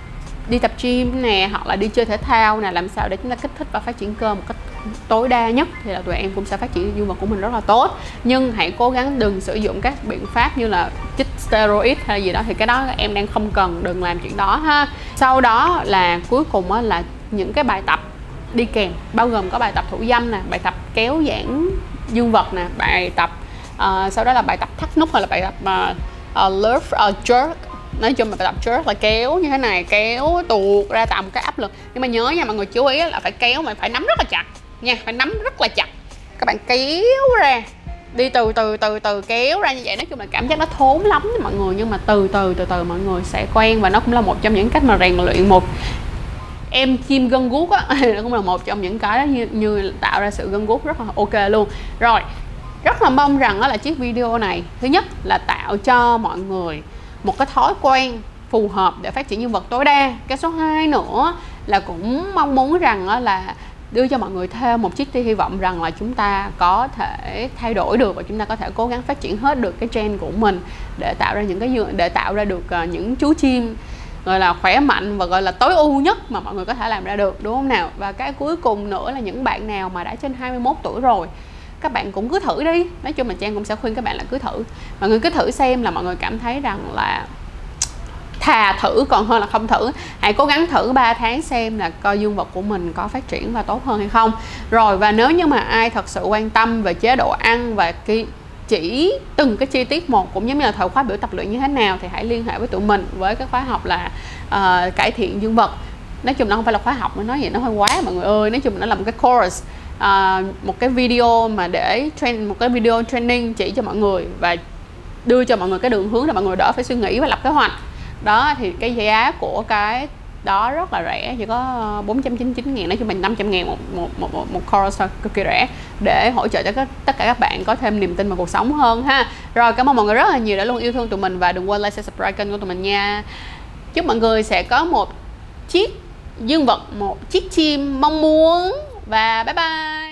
đi 0.50 0.60
tập 0.60 0.72
gym 0.82 1.22
nè 1.22 1.48
hoặc 1.52 1.68
là 1.68 1.76
đi 1.76 1.88
chơi 1.88 2.06
thể 2.06 2.18
thao 2.18 2.62
nè 2.62 2.72
làm 2.72 2.90
sao 2.90 3.10
để 3.10 3.18
chúng 3.18 3.30
ta 3.30 3.36
kích 3.36 3.52
thích 3.58 3.68
và 3.72 3.80
phát 3.80 3.98
triển 3.98 4.16
cơ 4.16 4.34
một 4.34 4.42
cách 4.48 4.58
tối 5.08 5.28
đa 5.28 5.50
nhất 5.50 5.68
thì 5.84 5.92
là 5.92 6.02
tụi 6.02 6.16
em 6.16 6.32
cũng 6.36 6.46
sẽ 6.46 6.58
phát 6.58 6.74
triển 6.74 6.94
dương 6.98 7.08
vật 7.08 7.16
của 7.20 7.26
mình 7.26 7.42
rất 7.42 7.54
là 7.54 7.62
tốt. 7.62 8.00
Nhưng 8.24 8.52
hãy 8.52 8.74
cố 8.78 8.90
gắng 8.90 9.20
đừng 9.20 9.42
sử 9.42 9.56
dụng 9.56 9.82
các 9.82 9.94
biện 10.04 10.26
pháp 10.34 10.58
như 10.58 10.68
là 10.68 10.90
chích 11.18 11.28
steroid 11.38 11.98
hay 12.06 12.24
gì 12.24 12.32
đó 12.32 12.42
thì 12.48 12.54
cái 12.54 12.68
đó 12.68 12.86
em 12.98 13.14
đang 13.14 13.28
không 13.28 13.52
cần 13.52 13.80
đừng 13.84 14.04
làm 14.04 14.20
chuyện 14.20 14.38
đó 14.38 14.56
ha. 14.56 14.88
Sau 15.16 15.42
đó 15.42 15.82
là 15.86 16.20
cuối 16.30 16.44
cùng 16.44 16.72
là 16.72 17.04
những 17.32 17.54
cái 17.54 17.64
bài 17.64 17.82
tập 17.86 18.00
đi 18.54 18.66
kèm 18.66 18.92
bao 19.14 19.28
gồm 19.28 19.50
có 19.50 19.60
bài 19.60 19.72
tập 19.76 19.86
thủ 19.92 19.98
dâm 20.10 20.32
nè 20.32 20.40
bài 20.50 20.60
tập 20.60 20.74
kéo 20.94 21.22
giãn 21.28 21.70
dương 22.12 22.32
vật 22.32 22.54
nè 22.54 22.66
bài 22.78 23.12
tập 23.16 23.30
uh, 23.74 24.14
sau 24.14 24.26
đó 24.26 24.34
là 24.34 24.42
bài 24.42 24.58
tập 24.58 24.70
thắt 24.78 24.98
nút 24.98 25.10
hay 25.14 25.22
là 25.22 25.28
bài 25.28 25.42
tập 25.42 25.54
uh, 25.64 25.98
uh, 26.46 26.64
love 26.64 27.10
uh, 27.10 27.16
jerk. 27.26 27.54
Nói 28.00 28.14
chung 28.14 28.30
là 28.30 28.36
bài 28.36 28.48
tập 28.54 28.56
jerk 28.66 28.84
là 28.86 28.94
kéo 28.94 29.40
như 29.40 29.50
thế 29.50 29.58
này 29.58 29.84
kéo 29.84 30.42
tuột 30.48 30.90
ra 30.90 31.06
tạo 31.06 31.22
một 31.22 31.30
cái 31.34 31.44
áp 31.44 31.60
lực. 31.60 31.72
Nhưng 31.94 32.02
mà 32.02 32.08
nhớ 32.08 32.30
nha 32.30 32.46
mọi 32.46 32.56
người 32.56 32.66
chú 32.66 32.86
ý 32.86 32.98
là 32.98 33.20
phải 33.20 33.32
kéo 33.32 33.62
mà 33.62 33.74
phải 33.74 33.90
nắm 33.90 34.06
rất 34.06 34.20
là 34.20 34.24
chặt 34.30 34.44
nha 34.82 34.96
phải 35.06 35.14
nắm 35.14 35.34
rất 35.44 35.62
là 35.62 35.68
chặt. 35.68 35.88
Các 36.40 36.46
bạn 36.46 36.58
kéo 36.68 37.04
ra. 37.40 37.62
Đi 38.16 38.30
từ 38.30 38.54
từ 38.54 38.78
từ 38.78 39.00
từ 39.00 39.22
kéo 39.22 39.62
ra 39.62 39.74
như 39.74 39.82
vậy. 39.86 39.96
Nói 39.96 40.06
chung 40.06 40.20
là 40.20 40.26
cảm 40.32 40.48
giác 40.48 40.60
nó 40.60 40.66
thốn 40.66 41.02
lắm 41.02 41.38
mọi 41.44 41.54
người. 41.54 41.76
Nhưng 41.78 41.90
mà 41.90 42.00
từ 42.06 42.28
từ 42.28 42.54
từ 42.54 42.66
từ 42.66 42.84
mọi 42.84 43.00
người 43.00 43.22
sẽ 43.24 43.48
quen 43.54 43.82
và 43.82 43.90
nó 43.90 44.00
cũng 44.00 44.14
là 44.14 44.22
một 44.22 44.42
trong 44.42 44.54
những 44.54 44.70
cách 44.70 44.84
mà 44.84 44.98
rèn 44.98 45.18
luyện 45.18 45.50
một 45.50 45.64
em 46.72 46.98
chim 46.98 47.28
gân 47.28 47.50
guốc 47.50 47.70
á. 47.70 47.86
Nó 48.16 48.22
cũng 48.22 48.34
là 48.34 48.42
một 48.42 48.66
trong 48.66 48.82
những 48.82 49.00
cái 49.00 49.28
như, 49.28 49.48
như 49.52 49.94
tạo 50.00 50.22
ra 50.22 50.32
sự 50.32 50.50
gân 50.50 50.66
guốc 50.66 50.86
rất 50.86 51.00
là 51.00 51.06
ok 51.16 51.50
luôn. 51.50 51.68
Rồi 52.00 52.22
rất 52.84 53.02
là 53.02 53.10
mong 53.10 53.38
rằng 53.38 53.62
đó 53.62 53.68
là 53.68 53.78
chiếc 53.78 53.98
video 53.98 54.38
này 54.38 54.64
thứ 54.82 54.88
nhất 54.88 55.06
là 55.24 55.38
tạo 55.38 55.78
cho 55.78 56.18
mọi 56.18 56.40
người 56.40 56.82
một 57.24 57.38
cái 57.38 57.48
thói 57.54 57.74
quen 57.82 58.22
phù 58.50 58.68
hợp 58.68 58.94
để 59.02 59.12
phát 59.12 59.28
triển 59.28 59.40
nhân 59.40 59.52
vật 59.52 59.64
tối 59.70 59.86
đa. 59.86 60.14
Cái 60.28 60.38
số 60.38 60.50
2 60.50 60.88
nữa 60.88 61.34
là 61.66 61.80
cũng 61.80 62.32
mong 62.36 62.56
muốn 62.56 62.78
rằng 62.78 63.24
là 63.24 63.56
đưa 63.92 64.08
cho 64.08 64.18
mọi 64.18 64.32
người 64.32 64.48
thêm 64.48 64.82
một 64.82 64.96
chiếc 64.96 65.12
tia 65.14 65.22
hy 65.22 65.34
vọng 65.34 65.60
rằng 65.60 65.84
là 65.84 65.92
chúng 65.92 66.14
ta 66.14 66.52
có 66.58 66.88
thể 66.96 67.50
thay 67.56 67.74
đổi 67.74 67.98
được 67.98 68.16
và 68.16 68.24
chúng 68.24 68.38
ta 68.38 68.46
có 68.46 68.56
thể 68.56 68.70
cố 68.76 68.88
gắng 68.88 69.02
phát 69.02 69.22
triển 69.22 69.38
hết 69.38 69.60
được 69.60 69.80
cái 69.80 69.90
gen 69.94 70.18
của 70.18 70.32
mình 70.32 70.62
để 70.98 71.14
tạo 71.14 71.36
ra 71.36 71.42
những 71.42 71.60
cái 71.60 71.78
để 71.96 72.10
tạo 72.10 72.34
ra 72.34 72.46
được 72.46 72.70
à, 72.70 72.86
những 72.86 73.16
chú 73.16 73.34
chim 73.34 73.76
gọi 74.26 74.40
là 74.40 74.54
khỏe 74.54 74.80
mạnh 74.80 75.18
và 75.18 75.26
gọi 75.26 75.42
là 75.42 75.52
tối 75.52 75.74
ưu 75.74 76.02
nhất 76.02 76.32
mà 76.32 76.40
mọi 76.40 76.56
người 76.56 76.66
có 76.66 76.74
thể 76.74 76.90
làm 76.90 77.04
ra 77.04 77.16
được, 77.16 77.44
đúng 77.44 77.56
không 77.56 77.68
nào? 77.68 77.90
Và 77.98 78.12
cái 78.12 78.34
cuối 78.34 78.56
cùng 78.56 78.90
nữa 78.90 79.12
là 79.12 79.20
những 79.20 79.44
bạn 79.44 79.68
nào 79.68 79.90
mà 79.90 80.04
đã 80.04 80.16
trên 80.16 80.34
21 80.34 80.76
tuổi 80.84 81.02
rồi, 81.02 81.28
các 81.82 81.94
bạn 81.94 82.12
cũng 82.12 82.30
cứ 82.30 82.40
thử 82.40 82.64
đi. 82.64 82.86
Nói 83.04 83.14
chung 83.14 83.28
là 83.28 83.36
trang 83.40 83.54
cũng 83.54 83.66
sẽ 83.66 83.76
khuyên 83.76 83.96
các 83.96 84.04
bạn 84.04 84.18
là 84.18 84.24
cứ 84.30 84.38
thử. 84.38 84.64
Mọi 85.00 85.10
người 85.10 85.20
cứ 85.20 85.30
thử 85.30 85.52
xem 85.52 85.84
là 85.84 85.92
mọi 85.92 86.04
người 86.04 86.16
cảm 86.16 86.40
thấy 86.40 86.60
rằng 86.60 86.80
là 86.94 87.28
thà 88.42 88.74
thử 88.74 89.06
còn 89.10 89.26
hơn 89.26 89.40
là 89.40 89.48
không 89.48 89.68
thử. 89.68 89.92
Hãy 90.20 90.34
cố 90.34 90.46
gắng 90.46 90.68
thử 90.68 90.92
3 90.92 91.14
tháng 91.14 91.42
xem 91.42 91.78
là 91.78 91.90
coi 91.90 92.20
dương 92.20 92.36
vật 92.36 92.48
của 92.54 92.62
mình 92.62 92.94
có 92.94 93.08
phát 93.08 93.28
triển 93.28 93.54
và 93.54 93.64
tốt 93.64 93.86
hơn 93.86 94.00
hay 94.00 94.10
không. 94.10 94.32
Rồi 94.72 94.98
và 94.98 95.12
nếu 95.12 95.32
như 95.32 95.48
mà 95.48 95.60
ai 95.60 95.90
thật 95.90 96.10
sự 96.10 96.24
quan 96.24 96.50
tâm 96.50 96.84
về 96.84 96.94
chế 96.94 97.16
độ 97.16 97.30
ăn 97.30 97.76
và 97.76 97.92
cái 97.92 98.26
chỉ 98.68 99.14
từng 99.36 99.58
cái 99.58 99.68
chi 99.68 99.84
tiết 99.84 100.10
một 100.10 100.34
cũng 100.34 100.50
giống 100.50 100.60
như 100.60 100.66
là 100.66 100.72
thời 100.72 100.90
khóa 100.90 101.04
biểu 101.04 101.18
tập 101.18 101.34
luyện 101.34 101.52
như 101.52 101.60
thế 101.60 101.68
nào 101.68 101.98
thì 102.02 102.08
hãy 102.12 102.26
liên 102.26 102.46
hệ 102.46 102.60
với 102.60 102.68
tụi 102.68 102.82
mình 102.82 103.06
với 103.18 103.36
cái 103.36 103.48
khóa 103.52 103.62
học 103.62 103.86
là 103.86 104.12
uh, 104.48 104.96
cải 104.96 105.12
thiện 105.12 105.42
dương 105.42 105.56
vật. 105.56 105.72
Nói 106.24 106.34
chung 106.34 106.50
nó 106.50 106.56
không 106.56 106.66
phải 106.66 106.74
là 106.74 106.80
khóa 106.80 106.94
học 106.94 107.18
mà 107.18 107.24
nói 107.24 107.38
vậy 107.42 107.50
nó 107.50 107.60
hơi 107.60 107.74
quá 107.74 108.02
mọi 108.04 108.14
người 108.14 108.24
ơi. 108.24 108.50
Nói 108.50 108.60
chung 108.60 108.80
nó 108.80 108.86
là 108.86 108.96
một 108.96 109.04
cái 109.06 109.14
course 109.22 109.64
uh, 109.98 110.66
một 110.66 110.80
cái 110.80 110.90
video 110.90 111.48
mà 111.48 111.68
để 111.68 112.10
train 112.22 112.46
một 112.46 112.56
cái 112.60 112.70
video 112.70 113.04
training 113.04 113.54
chỉ 113.54 113.72
cho 113.72 113.82
mọi 113.82 113.96
người 113.96 114.28
và 114.40 114.56
đưa 115.26 115.46
cho 115.46 115.56
mọi 115.56 115.70
người 115.70 115.80
cái 115.80 115.90
đường 115.90 116.10
hướng 116.10 116.28
để 116.28 116.34
mọi 116.34 116.44
người 116.44 116.56
đỡ 116.56 116.72
phải 116.76 116.84
suy 116.84 116.96
nghĩ 116.96 117.20
và 117.20 117.28
lập 117.28 117.40
kế 117.44 117.50
hoạch 117.50 117.72
đó 118.24 118.54
thì 118.58 118.72
cái 118.80 118.96
giá 118.96 119.32
của 119.40 119.64
cái 119.68 120.08
đó 120.44 120.72
rất 120.72 120.94
là 120.94 121.04
rẻ 121.04 121.36
chỉ 121.38 121.46
có 121.46 121.56
ờ, 121.56 122.02
499 122.02 122.74
ngàn 122.74 122.90
nói 122.90 122.98
chung 122.98 123.08
mình 123.08 123.22
500 123.22 123.52
ngàn 123.52 123.68
một, 123.68 123.78
một, 123.96 124.10
một, 124.20 124.34
một, 124.34 124.46
một 124.52 124.62
course 124.72 125.00
thôi 125.00 125.08
cực 125.24 125.34
kỳ 125.34 125.44
rẻ 125.44 125.68
để 126.00 126.32
hỗ 126.36 126.48
trợ 126.48 126.64
cho 126.64 126.72
các, 126.72 126.88
tất 127.06 127.18
cả 127.18 127.26
các 127.26 127.40
bạn 127.40 127.64
có 127.64 127.76
thêm 127.76 128.00
niềm 128.00 128.16
tin 128.16 128.30
vào 128.30 128.38
cuộc 128.38 128.50
sống 128.50 128.74
hơn 128.74 129.04
ha. 129.04 129.28
Rồi 129.56 129.74
cảm 129.74 129.90
ơn 129.90 129.96
mọi 129.96 130.06
người 130.06 130.16
rất 130.16 130.30
là 130.30 130.38
nhiều 130.38 130.58
đã 130.58 130.66
luôn 130.66 130.78
yêu 130.78 130.92
thương 130.92 131.08
tụi 131.08 131.20
mình 131.20 131.40
và 131.40 131.52
đừng 131.52 131.70
quên 131.70 131.82
like 131.82 131.90
subscribe 131.90 132.32
kênh 132.32 132.52
của 132.52 132.58
tụi 132.58 132.70
mình 132.70 132.82
nha. 132.82 133.24
Chúc 133.94 134.06
mọi 134.06 134.16
người 134.16 134.44
sẽ 134.44 134.64
có 134.64 134.84
một 134.84 135.14
chiếc 135.70 136.02
dương 136.40 136.66
vật 136.66 136.82
một 136.98 137.30
chiếc 137.30 137.52
chim 137.52 138.02
mong 138.02 138.22
muốn 138.22 138.74
và 139.06 139.44
bye 139.44 139.54
bye! 139.54 140.11